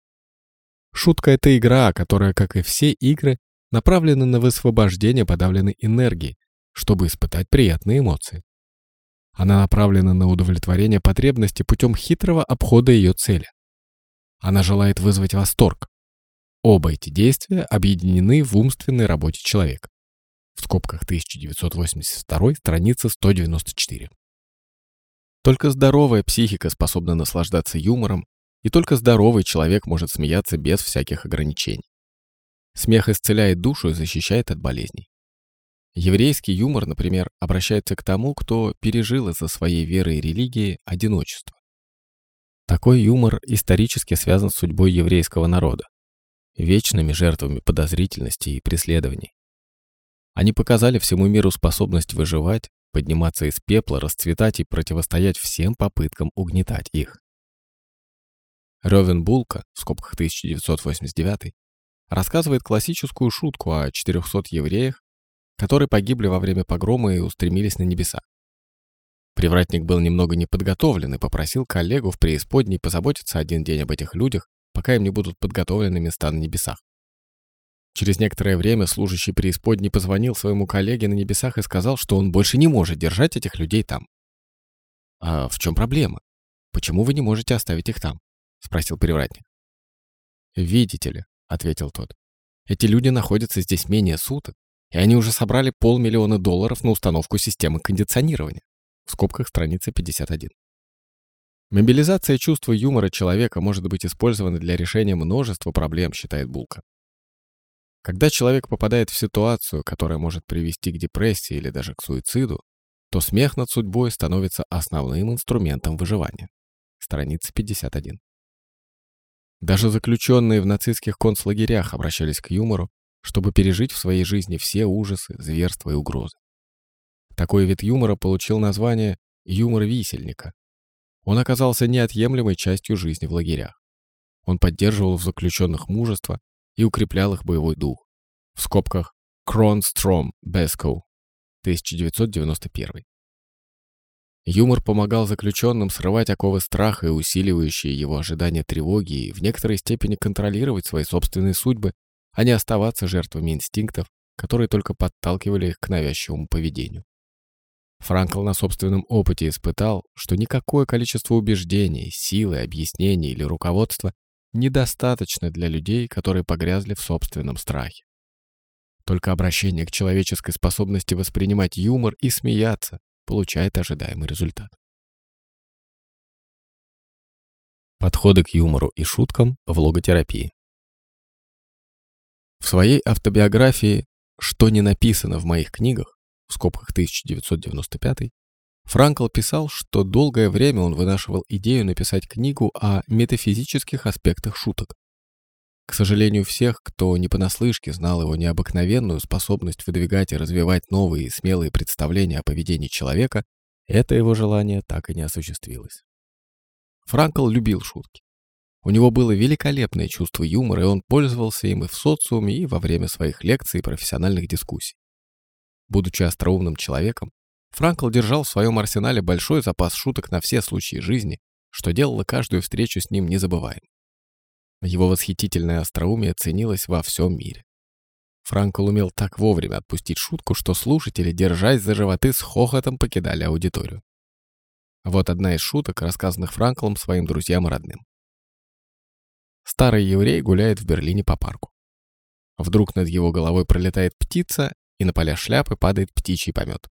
Шутка— 0.93 1.31
это 1.31 1.57
игра, 1.57 1.93
которая, 1.93 2.33
как 2.33 2.55
и 2.55 2.61
все 2.61 2.91
игры, 2.91 3.37
направлена 3.71 4.25
на 4.25 4.39
высвобождение 4.39 5.25
подавленной 5.25 5.75
энергии, 5.79 6.35
чтобы 6.73 7.07
испытать 7.07 7.47
приятные 7.49 7.99
эмоции. 7.99 8.43
Она 9.31 9.61
направлена 9.61 10.13
на 10.13 10.27
удовлетворение 10.27 10.99
потребности 10.99 11.63
путем 11.63 11.95
хитрого 11.95 12.43
обхода 12.43 12.91
ее 12.91 13.13
цели. 13.13 13.47
Она 14.39 14.63
желает 14.63 14.99
вызвать 14.99 15.33
восторг. 15.33 15.87
Оба 16.61 16.91
эти 16.91 17.09
действия 17.09 17.61
объединены 17.61 18.43
в 18.43 18.57
умственной 18.57 19.05
работе 19.05 19.39
человека 19.41 19.87
в 20.55 20.63
скобках 20.63 21.03
1982, 21.03 22.55
страница 22.55 23.07
194. 23.07 24.09
Только 25.43 25.69
здоровая 25.69 26.23
психика 26.23 26.69
способна 26.69 27.15
наслаждаться 27.15 27.77
юмором, 27.77 28.25
и 28.61 28.69
только 28.69 28.97
здоровый 28.97 29.43
человек 29.43 29.85
может 29.85 30.09
смеяться 30.09 30.57
без 30.57 30.81
всяких 30.81 31.25
ограничений. 31.25 31.89
Смех 32.75 33.09
исцеляет 33.09 33.61
душу 33.61 33.89
и 33.89 33.93
защищает 33.93 34.51
от 34.51 34.59
болезней. 34.59 35.07
Еврейский 35.95 36.53
юмор, 36.53 36.85
например, 36.85 37.29
обращается 37.39 37.95
к 37.95 38.03
тому, 38.03 38.33
кто 38.33 38.73
пережил 38.79 39.29
из-за 39.29 39.47
своей 39.47 39.85
веры 39.85 40.15
и 40.15 40.21
религии 40.21 40.77
одиночество. 40.85 41.57
Такой 42.67 43.01
юмор 43.01 43.39
исторически 43.47 44.13
связан 44.13 44.49
с 44.49 44.55
судьбой 44.55 44.91
еврейского 44.91 45.47
народа, 45.47 45.85
вечными 46.55 47.13
жертвами 47.13 47.61
подозрительности 47.61 48.49
и 48.49 48.61
преследований. 48.61 49.31
Они 50.35 50.53
показали 50.53 50.99
всему 50.99 51.27
миру 51.27 51.49
способность 51.49 52.13
выживать, 52.13 52.69
подниматься 52.91 53.45
из 53.45 53.59
пепла, 53.59 53.99
расцветать 53.99 54.59
и 54.59 54.63
противостоять 54.63 55.37
всем 55.37 55.75
попыткам 55.75 56.31
угнетать 56.35 56.89
их. 56.91 57.17
Рёвен 58.83 59.23
Булка, 59.23 59.63
в 59.73 59.81
скобках 59.81 60.13
1989, 60.13 61.53
рассказывает 62.09 62.63
классическую 62.63 63.29
шутку 63.29 63.73
о 63.73 63.91
400 63.91 64.43
евреях, 64.51 65.01
которые 65.57 65.87
погибли 65.87 66.27
во 66.27 66.39
время 66.39 66.63
погрома 66.63 67.13
и 67.13 67.19
устремились 67.19 67.77
на 67.77 67.83
небеса. 67.83 68.21
Привратник 69.35 69.83
был 69.83 69.99
немного 69.99 70.35
неподготовлен 70.35 71.13
и 71.13 71.17
попросил 71.17 71.65
коллегу 71.65 72.11
в 72.11 72.19
преисподней 72.19 72.79
позаботиться 72.79 73.39
один 73.39 73.63
день 73.63 73.81
об 73.81 73.91
этих 73.91 74.15
людях, 74.15 74.47
пока 74.73 74.95
им 74.95 75.03
не 75.03 75.09
будут 75.09 75.37
подготовлены 75.39 75.99
места 75.99 76.31
на 76.31 76.37
небесах. 76.37 76.81
Через 77.93 78.19
некоторое 78.19 78.55
время 78.57 78.85
служащий 78.87 79.31
преисподней 79.31 79.89
позвонил 79.89 80.35
своему 80.35 80.67
коллеге 80.67 81.07
на 81.07 81.13
небесах 81.13 81.57
и 81.57 81.61
сказал, 81.61 81.97
что 81.97 82.17
он 82.17 82.31
больше 82.31 82.57
не 82.57 82.67
может 82.67 82.97
держать 82.97 83.35
этих 83.35 83.57
людей 83.59 83.83
там. 83.83 84.07
«А 85.19 85.49
в 85.49 85.59
чем 85.59 85.75
проблема? 85.75 86.19
Почему 86.71 87.03
вы 87.03 87.13
не 87.13 87.21
можете 87.21 87.55
оставить 87.55 87.89
их 87.89 87.99
там?»— 87.99 88.19
спросил 88.59 88.97
привратник. 88.97 89.43
«Видите 90.55 91.11
ли»,— 91.11 91.23
ответил 91.47 91.91
тот,— 91.91 92.13
«эти 92.67 92.85
люди 92.85 93.09
находятся 93.09 93.61
здесь 93.61 93.89
менее 93.89 94.17
суток, 94.17 94.55
и 94.91 94.97
они 94.97 95.15
уже 95.15 95.31
собрали 95.31 95.73
полмиллиона 95.77 96.39
долларов 96.39 96.83
на 96.83 96.91
установку 96.91 97.37
системы 97.37 97.79
кондиционирования». 97.79 98.61
В 99.05 99.11
скобках 99.11 99.47
страница 99.47 99.91
51. 99.91 100.49
Мобилизация 101.71 102.37
чувства 102.37 102.73
юмора 102.73 103.09
человека 103.09 103.61
может 103.61 103.87
быть 103.87 104.05
использована 104.05 104.57
для 104.57 104.75
решения 104.75 105.15
множества 105.15 105.71
проблем, 105.71 106.13
считает 106.13 106.47
Булка. 106.47 106.81
Когда 108.01 108.29
человек 108.29 108.67
попадает 108.67 109.09
в 109.09 109.17
ситуацию, 109.17 109.83
которая 109.83 110.17
может 110.17 110.45
привести 110.45 110.91
к 110.91 110.97
депрессии 110.97 111.57
или 111.57 111.69
даже 111.69 111.95
к 111.95 112.01
суициду, 112.01 112.61
то 113.11 113.19
смех 113.19 113.57
над 113.57 113.69
судьбой 113.69 114.11
становится 114.11 114.63
основным 114.69 115.33
инструментом 115.33 115.97
выживания. 115.97 116.47
Страница 116.99 117.51
51. 117.53 118.19
Даже 119.61 119.89
заключенные 119.89 120.61
в 120.61 120.65
нацистских 120.65 121.17
концлагерях 121.17 121.93
обращались 121.93 122.39
к 122.39 122.51
юмору, 122.51 122.89
чтобы 123.21 123.51
пережить 123.51 123.91
в 123.91 123.97
своей 123.97 124.23
жизни 124.23 124.57
все 124.57 124.85
ужасы, 124.85 125.35
зверства 125.37 125.89
и 125.89 125.95
угрозы. 125.95 126.37
Такой 127.35 127.65
вид 127.65 127.83
юмора 127.83 128.15
получил 128.15 128.59
название 128.59 129.17
«юмор 129.43 129.83
висельника». 129.83 130.53
Он 131.23 131.37
оказался 131.37 131.87
неотъемлемой 131.87 132.55
частью 132.55 132.95
жизни 132.95 133.25
в 133.25 133.33
лагерях. 133.33 133.81
Он 134.45 134.57
поддерживал 134.57 135.17
в 135.17 135.23
заключенных 135.23 135.89
мужество 135.89 136.39
и 136.79 136.83
укреплял 136.85 137.33
их 137.33 137.43
боевой 137.43 137.75
дух. 137.75 138.07
В 138.55 138.61
скобках 138.61 139.13
Кронстром 139.43 140.31
Бескоу, 140.41 141.03
1991. 141.63 143.03
Юмор 144.45 144.81
помогал 144.81 145.27
заключенным 145.27 145.89
срывать 145.89 146.29
оковы 146.29 146.61
страха 146.61 147.07
и 147.07 147.09
усиливающие 147.09 147.93
его 147.93 148.17
ожидания 148.17 148.63
тревоги 148.63 149.25
и 149.25 149.33
в 149.33 149.41
некоторой 149.41 149.77
степени 149.77 150.15
контролировать 150.15 150.85
свои 150.85 151.03
собственные 151.03 151.53
судьбы, 151.53 151.91
а 152.31 152.45
не 152.45 152.51
оставаться 152.51 153.09
жертвами 153.09 153.51
инстинктов, 153.51 154.07
которые 154.37 154.69
только 154.69 154.93
подталкивали 154.93 155.67
их 155.67 155.79
к 155.81 155.89
навязчивому 155.89 156.47
поведению. 156.47 157.03
Франкл 157.99 158.41
на 158.41 158.53
собственном 158.53 159.03
опыте 159.09 159.49
испытал, 159.49 160.05
что 160.15 160.37
никакое 160.37 160.85
количество 160.85 161.35
убеждений, 161.35 162.09
силы, 162.09 162.61
объяснений 162.61 163.31
или 163.31 163.43
руководства 163.43 164.13
недостаточно 164.53 165.51
для 165.51 165.67
людей, 165.67 166.07
которые 166.07 166.43
погрязли 166.43 166.93
в 166.93 167.01
собственном 167.01 167.57
страхе. 167.57 168.03
Только 169.05 169.31
обращение 169.31 169.85
к 169.85 169.91
человеческой 169.91 170.51
способности 170.51 171.13
воспринимать 171.13 171.77
юмор 171.77 172.13
и 172.19 172.29
смеяться 172.29 172.99
получает 173.25 173.77
ожидаемый 173.77 174.27
результат. 174.27 174.69
Подходы 177.97 178.43
к 178.43 178.49
юмору 178.49 178.89
и 178.95 179.03
шуткам 179.03 179.57
в 179.65 179.79
логотерапии. 179.79 180.51
В 182.59 182.67
своей 182.67 183.01
автобиографии 183.05 184.05
«Что 184.39 184.69
не 184.69 184.81
написано 184.81 185.37
в 185.37 185.45
моих 185.45 185.71
книгах» 185.71 186.17
в 186.47 186.53
скобках 186.53 186.91
1995 186.91 188.31
Франкл 188.89 189.27
писал, 189.27 189.69
что 189.69 190.03
долгое 190.03 190.49
время 190.49 190.81
он 190.81 190.95
вынашивал 190.95 191.45
идею 191.47 191.85
написать 191.85 192.27
книгу 192.27 192.71
о 192.73 193.03
метафизических 193.05 194.07
аспектах 194.07 194.57
шуток. 194.57 194.95
К 195.85 195.93
сожалению, 195.93 196.43
всех, 196.43 196.81
кто 196.83 197.15
не 197.15 197.27
понаслышке 197.27 197.93
знал 197.93 198.23
его 198.23 198.35
необыкновенную 198.35 199.19
способность 199.19 199.85
выдвигать 199.85 200.31
и 200.31 200.37
развивать 200.37 200.89
новые 200.89 201.27
и 201.27 201.29
смелые 201.29 201.69
представления 201.69 202.39
о 202.39 202.43
поведении 202.43 202.87
человека, 202.87 203.43
это 203.85 204.15
его 204.15 204.33
желание 204.33 204.81
так 204.87 205.11
и 205.11 205.13
не 205.13 205.21
осуществилось. 205.21 206.01
Франкл 207.05 207.47
любил 207.47 207.81
шутки. 207.81 208.23
У 208.81 208.89
него 208.89 209.11
было 209.11 209.33
великолепное 209.33 210.07
чувство 210.07 210.41
юмора, 210.41 210.81
и 210.81 210.85
он 210.85 211.03
пользовался 211.07 211.67
им 211.67 211.83
и 211.83 211.87
в 211.87 211.93
социуме, 211.93 212.57
и 212.57 212.65
во 212.65 212.79
время 212.79 213.07
своих 213.07 213.43
лекций 213.43 213.81
и 213.81 213.83
профессиональных 213.83 214.47
дискуссий. 214.47 214.95
Будучи 215.89 216.23
остроумным 216.23 216.75
человеком, 216.75 217.29
Франкл 217.71 218.09
держал 218.09 218.43
в 218.43 218.49
своем 218.49 218.79
арсенале 218.79 219.21
большой 219.21 219.61
запас 219.61 219.93
шуток 219.93 220.31
на 220.31 220.41
все 220.41 220.61
случаи 220.61 220.97
жизни, 220.97 221.39
что 221.69 221.93
делало 221.93 222.23
каждую 222.23 222.61
встречу 222.61 222.99
с 222.99 223.09
ним 223.09 223.27
незабываемой. 223.27 223.89
Его 224.81 225.07
восхитительное 225.07 225.81
остроумие 225.81 226.33
ценилось 226.33 226.87
во 226.87 227.03
всем 227.03 227.35
мире. 227.35 227.63
Франкл 228.43 228.85
умел 228.87 229.11
так 229.11 229.37
вовремя 229.37 229.77
отпустить 229.77 230.17
шутку, 230.17 230.55
что 230.55 230.73
слушатели, 230.73 231.31
держась 231.31 231.81
за 231.81 231.93
животы, 231.93 232.33
с 232.33 232.39
хохотом 232.39 232.97
покидали 232.97 233.43
аудиторию. 233.43 234.01
Вот 235.03 235.29
одна 235.29 235.55
из 235.55 235.61
шуток, 235.61 236.01
рассказанных 236.01 236.53
Франклом 236.53 236.95
своим 236.95 237.25
друзьям 237.25 237.67
и 237.67 237.69
родным. 237.69 237.99
Старый 239.63 240.03
еврей 240.03 240.41
гуляет 240.41 240.79
в 240.79 240.85
Берлине 240.85 241.23
по 241.23 241.37
парку. 241.37 241.69
Вдруг 242.57 242.95
над 242.95 243.07
его 243.07 243.31
головой 243.31 243.65
пролетает 243.65 244.17
птица, 244.17 244.73
и 244.97 245.05
на 245.05 245.13
поля 245.13 245.35
шляпы 245.35 245.75
падает 245.75 246.13
птичий 246.13 246.51
помет. 246.51 246.87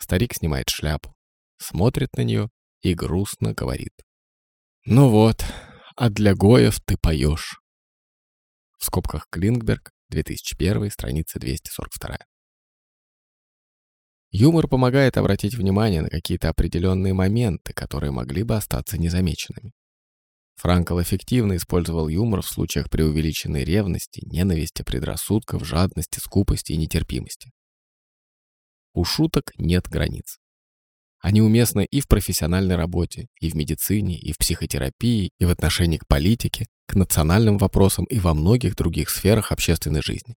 Старик 0.00 0.34
снимает 0.34 0.68
шляпу, 0.70 1.14
смотрит 1.58 2.16
на 2.16 2.22
нее 2.22 2.48
и 2.80 2.94
грустно 2.94 3.52
говорит. 3.52 3.92
«Ну 4.86 5.08
вот, 5.10 5.44
а 5.94 6.08
для 6.08 6.34
Гоев 6.34 6.80
ты 6.80 6.96
поешь». 6.96 7.60
В 8.78 8.86
скобках 8.86 9.28
Клингберг, 9.30 9.90
2001, 10.08 10.90
страница 10.90 11.38
242. 11.38 12.18
Юмор 14.32 14.68
помогает 14.68 15.18
обратить 15.18 15.54
внимание 15.54 16.02
на 16.02 16.08
какие-то 16.08 16.48
определенные 16.48 17.12
моменты, 17.12 17.72
которые 17.74 18.10
могли 18.10 18.42
бы 18.42 18.56
остаться 18.56 18.96
незамеченными. 18.96 19.72
Франкл 20.56 21.00
эффективно 21.00 21.56
использовал 21.56 22.08
юмор 22.08 22.42
в 22.42 22.48
случаях 22.48 22.90
преувеличенной 22.90 23.64
ревности, 23.64 24.22
ненависти, 24.26 24.82
предрассудков, 24.82 25.64
жадности, 25.66 26.20
скупости 26.20 26.72
и 26.72 26.76
нетерпимости. 26.76 27.50
У 28.92 29.04
шуток 29.04 29.52
нет 29.56 29.88
границ. 29.88 30.38
Они 31.20 31.42
уместны 31.42 31.84
и 31.84 32.00
в 32.00 32.08
профессиональной 32.08 32.76
работе, 32.76 33.28
и 33.40 33.50
в 33.50 33.54
медицине, 33.54 34.18
и 34.18 34.32
в 34.32 34.38
психотерапии, 34.38 35.30
и 35.38 35.44
в 35.44 35.50
отношении 35.50 35.98
к 35.98 36.06
политике, 36.06 36.66
к 36.86 36.94
национальным 36.94 37.58
вопросам 37.58 38.04
и 38.06 38.18
во 38.18 38.34
многих 38.34 38.74
других 38.74 39.10
сферах 39.10 39.52
общественной 39.52 40.02
жизни. 40.02 40.34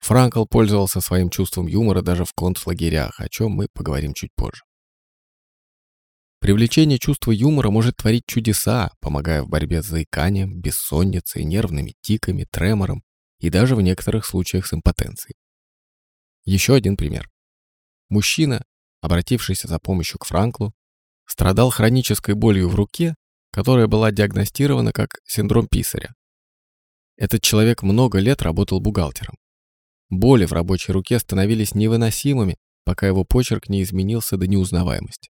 Франкл 0.00 0.46
пользовался 0.46 1.00
своим 1.00 1.28
чувством 1.28 1.66
юмора 1.66 2.00
даже 2.00 2.24
в 2.24 2.32
концлагерях, 2.32 3.20
о 3.20 3.28
чем 3.28 3.52
мы 3.52 3.68
поговорим 3.72 4.14
чуть 4.14 4.30
позже. 4.34 4.62
Привлечение 6.40 6.98
чувства 6.98 7.32
юмора 7.32 7.70
может 7.70 7.96
творить 7.98 8.24
чудеса, 8.26 8.90
помогая 9.00 9.42
в 9.42 9.48
борьбе 9.48 9.82
с 9.82 9.86
заиканием, 9.86 10.58
бессонницей, 10.58 11.44
нервными 11.44 11.94
тиками, 12.00 12.46
тремором 12.50 13.02
и 13.40 13.50
даже 13.50 13.76
в 13.76 13.82
некоторых 13.82 14.24
случаях 14.24 14.66
с 14.66 14.72
импотенцией. 14.72 15.36
Еще 16.46 16.74
один 16.74 16.96
пример. 16.96 17.28
Мужчина, 18.10 18.64
обратившийся 19.00 19.68
за 19.68 19.78
помощью 19.78 20.18
к 20.18 20.26
Франклу, 20.26 20.74
страдал 21.26 21.70
хронической 21.70 22.34
болью 22.34 22.68
в 22.68 22.74
руке, 22.74 23.14
которая 23.52 23.86
была 23.86 24.10
диагностирована 24.10 24.92
как 24.92 25.20
синдром 25.24 25.68
писаря. 25.68 26.12
Этот 27.16 27.40
человек 27.42 27.82
много 27.82 28.18
лет 28.18 28.42
работал 28.42 28.80
бухгалтером. 28.80 29.36
Боли 30.08 30.44
в 30.44 30.52
рабочей 30.52 30.90
руке 30.92 31.20
становились 31.20 31.74
невыносимыми, 31.74 32.56
пока 32.84 33.06
его 33.06 33.24
почерк 33.24 33.68
не 33.68 33.82
изменился 33.82 34.36
до 34.36 34.48
неузнаваемости. 34.48 35.30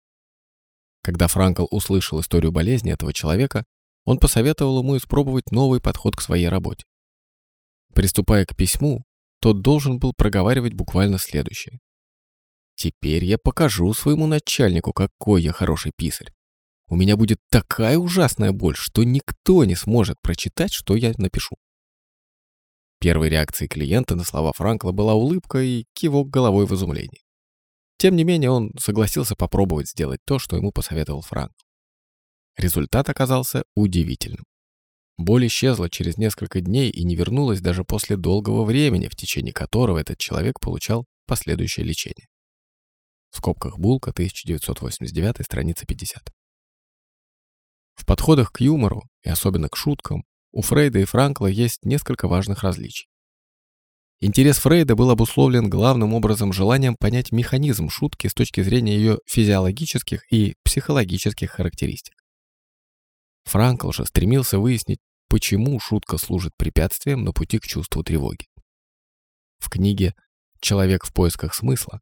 Когда 1.02 1.28
Франкл 1.28 1.68
услышал 1.72 2.20
историю 2.20 2.52
болезни 2.52 2.92
этого 2.92 3.14
человека, 3.14 3.64
он 4.04 4.18
посоветовал 4.18 4.80
ему 4.80 4.98
испробовать 4.98 5.52
новый 5.52 5.80
подход 5.80 6.16
к 6.16 6.22
своей 6.22 6.50
работе. 6.50 6.84
Приступая 7.94 8.46
к 8.46 8.56
письму, 8.56 9.06
тот 9.40 9.62
должен 9.62 10.00
был 10.00 10.14
проговаривать 10.14 10.74
буквально 10.74 11.20
следующее. 11.20 11.80
«Теперь 12.76 13.24
я 13.26 13.38
покажу 13.38 13.94
своему 13.94 14.28
начальнику, 14.28 14.94
какой 14.94 15.42
я 15.42 15.52
хороший 15.52 15.92
писарь. 15.96 16.32
У 16.88 16.96
меня 16.96 17.18
будет 17.18 17.40
такая 17.50 17.98
ужасная 17.98 18.52
боль, 18.52 18.76
что 18.76 19.04
никто 19.04 19.66
не 19.66 19.76
сможет 19.76 20.18
прочитать, 20.22 20.72
что 20.72 20.96
я 20.96 21.14
напишу. 21.18 21.56
Первой 23.00 23.30
реакцией 23.30 23.68
клиента 23.68 24.16
на 24.16 24.24
слова 24.24 24.52
Франкла 24.56 24.92
была 24.92 25.16
улыбка 25.16 25.60
и 25.60 25.86
кивок 25.94 26.30
головой 26.30 26.66
в 26.66 26.74
изумлении. 26.74 27.22
Тем 27.98 28.16
не 28.16 28.24
менее, 28.24 28.52
он 28.52 28.72
согласился 28.80 29.36
попробовать 29.36 29.90
сделать 29.90 30.20
то, 30.26 30.38
что 30.38 30.58
ему 30.58 30.72
посоветовал 30.72 31.22
Франк. 31.22 31.54
Результат 32.58 33.10
оказался 33.10 33.64
удивительным. 33.76 34.46
Боль 35.18 35.48
исчезла 35.48 35.90
через 35.90 36.18
несколько 36.18 36.62
дней 36.62 36.90
и 36.90 37.04
не 37.04 37.16
вернулась 37.16 37.62
даже 37.62 37.84
после 37.84 38.18
долгого 38.18 38.64
времени, 38.64 39.08
в 39.08 39.16
течение 39.16 39.54
которого 39.54 39.98
этот 39.98 40.18
человек 40.18 40.60
получал 40.60 41.06
последующее 41.26 41.86
лечение. 41.86 42.28
В 43.36 43.40
скобках 43.40 43.78
Булка, 43.78 44.12
1989, 44.12 45.44
страница 45.44 45.86
50. 45.86 46.32
В 47.96 48.06
подходах 48.06 48.54
к 48.54 48.62
юмору, 48.62 49.04
и 49.24 49.30
особенно 49.30 49.68
к 49.68 49.76
шуткам, 49.76 50.24
у 50.54 50.62
Фрейда 50.62 51.00
и 51.00 51.04
Франкла 51.04 51.48
есть 51.48 51.84
несколько 51.84 52.30
важных 52.30 52.64
различий. 52.64 53.10
Интерес 54.22 54.60
Фрейда 54.60 54.96
был 54.96 55.10
обусловлен 55.10 55.70
главным 55.70 56.14
образом 56.14 56.54
желанием 56.54 56.96
понять 56.96 57.34
механизм 57.34 57.90
шутки 57.90 58.28
с 58.28 58.34
точки 58.34 58.64
зрения 58.64 58.96
ее 58.96 59.20
физиологических 59.26 60.32
и 60.32 60.56
психологических 60.64 61.52
характеристик. 61.52 62.16
Франкл 63.44 63.92
же 63.92 64.06
стремился 64.06 64.60
выяснить, 64.60 65.00
почему 65.28 65.78
шутка 65.82 66.18
служит 66.18 66.54
препятствием 66.56 67.26
на 67.26 67.34
пути 67.34 67.60
к 67.60 67.68
чувству 67.68 68.02
тревоги. 68.02 68.46
В 69.58 69.70
книге 69.70 70.14
«Человек 70.62 71.04
в 71.04 71.12
поисках 71.12 71.54
смысла» 71.54 72.00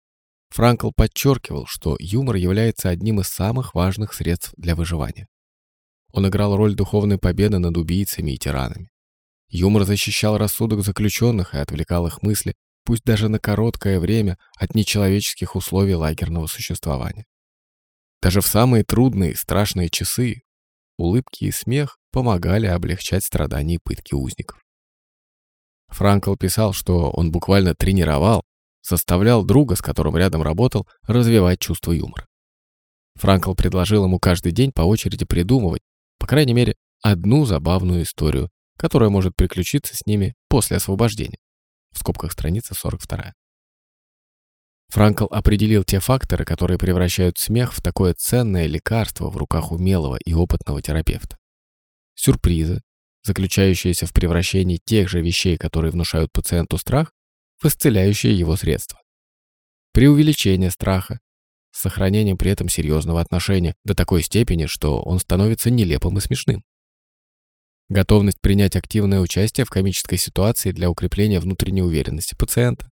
Франкл 0.54 0.92
подчеркивал, 0.96 1.66
что 1.66 1.98
юмор 2.00 2.36
является 2.36 2.90
одним 2.90 3.20
из 3.20 3.28
самых 3.28 3.74
важных 3.74 4.14
средств 4.14 4.54
для 4.56 4.76
выживания. 4.76 5.28
Он 6.12 6.28
играл 6.28 6.56
роль 6.56 6.76
духовной 6.76 7.18
победы 7.18 7.58
над 7.58 7.76
убийцами 7.76 8.34
и 8.34 8.38
тиранами. 8.38 8.92
Юмор 9.50 9.84
защищал 9.84 10.38
рассудок 10.38 10.84
заключенных 10.84 11.56
и 11.56 11.58
отвлекал 11.58 12.06
их 12.06 12.22
мысли, 12.22 12.54
пусть 12.86 13.04
даже 13.04 13.30
на 13.30 13.40
короткое 13.40 14.00
время, 14.00 14.38
от 14.56 14.76
нечеловеческих 14.76 15.56
условий 15.56 15.96
лагерного 15.96 16.46
существования. 16.46 17.26
Даже 18.22 18.42
в 18.42 18.46
самые 18.46 18.84
трудные 18.84 19.32
и 19.32 19.36
страшные 19.36 19.90
часы 19.90 20.44
улыбки 21.00 21.46
и 21.46 21.52
смех 21.52 21.98
помогали 22.12 22.68
облегчать 22.68 23.24
страдания 23.24 23.76
и 23.76 23.84
пытки 23.84 24.14
узников. 24.14 24.62
Франкл 25.88 26.36
писал, 26.36 26.74
что 26.74 27.10
он 27.10 27.32
буквально 27.32 27.74
тренировал, 27.74 28.44
заставлял 28.88 29.44
друга, 29.44 29.76
с 29.76 29.82
которым 29.82 30.18
рядом 30.18 30.42
работал, 30.42 30.88
развивать 31.08 31.60
чувство 31.60 31.92
юмора. 31.92 32.28
Франкл 33.16 33.54
предложил 33.54 34.06
ему 34.06 34.20
каждый 34.20 34.52
день 34.52 34.72
по 34.72 34.82
очереди 34.82 35.26
придумывать, 35.26 35.82
по 36.20 36.28
крайней 36.28 36.54
мере, 36.54 36.76
одну 37.02 37.46
забавную 37.46 38.04
историю, 38.04 38.50
которая 38.78 39.10
может 39.10 39.36
приключиться 39.36 39.96
с 39.96 40.06
ними 40.06 40.34
после 40.50 40.78
освобождения. 40.78 41.38
В 41.92 42.00
скобках 42.00 42.32
страница 42.32 42.74
42. 42.74 43.34
Франкл 44.90 45.26
определил 45.32 45.84
те 45.84 46.00
факторы, 46.00 46.46
которые 46.46 46.78
превращают 46.78 47.38
смех 47.38 47.74
в 47.74 47.82
такое 47.82 48.14
ценное 48.14 48.68
лекарство 48.68 49.30
в 49.30 49.38
руках 49.38 49.72
умелого 49.72 50.18
и 50.24 50.34
опытного 50.34 50.82
терапевта. 50.82 51.38
Сюрпризы, 52.16 52.82
заключающиеся 53.24 54.06
в 54.06 54.14
превращении 54.14 54.80
тех 54.84 55.10
же 55.10 55.22
вещей, 55.22 55.58
которые 55.58 55.92
внушают 55.92 56.32
пациенту 56.32 56.78
страх, 56.78 57.12
в 57.60 57.66
исцеляющие 57.66 58.38
его 58.38 58.56
средства. 58.56 59.00
Преувеличение 59.94 60.72
страха, 60.72 61.20
с 61.72 61.82
сохранением 61.82 62.38
при 62.38 62.52
этом 62.52 62.70
серьезного 62.70 63.20
отношения 63.20 63.76
до 63.84 63.96
такой 63.96 64.24
степени, 64.24 64.68
что 64.68 65.02
он 65.02 65.20
становится 65.20 65.70
нелепым 65.70 66.18
и 66.18 66.22
смешным. 66.22 66.64
готовность 67.90 68.40
принять 68.42 68.76
активное 68.76 69.20
участие 69.20 69.66
в 69.66 69.70
комической 69.70 70.18
ситуации 70.18 70.72
для 70.72 70.90
укрепления 70.90 71.40
внутренней 71.40 71.84
уверенности 71.84 72.34
пациента. 72.34 72.90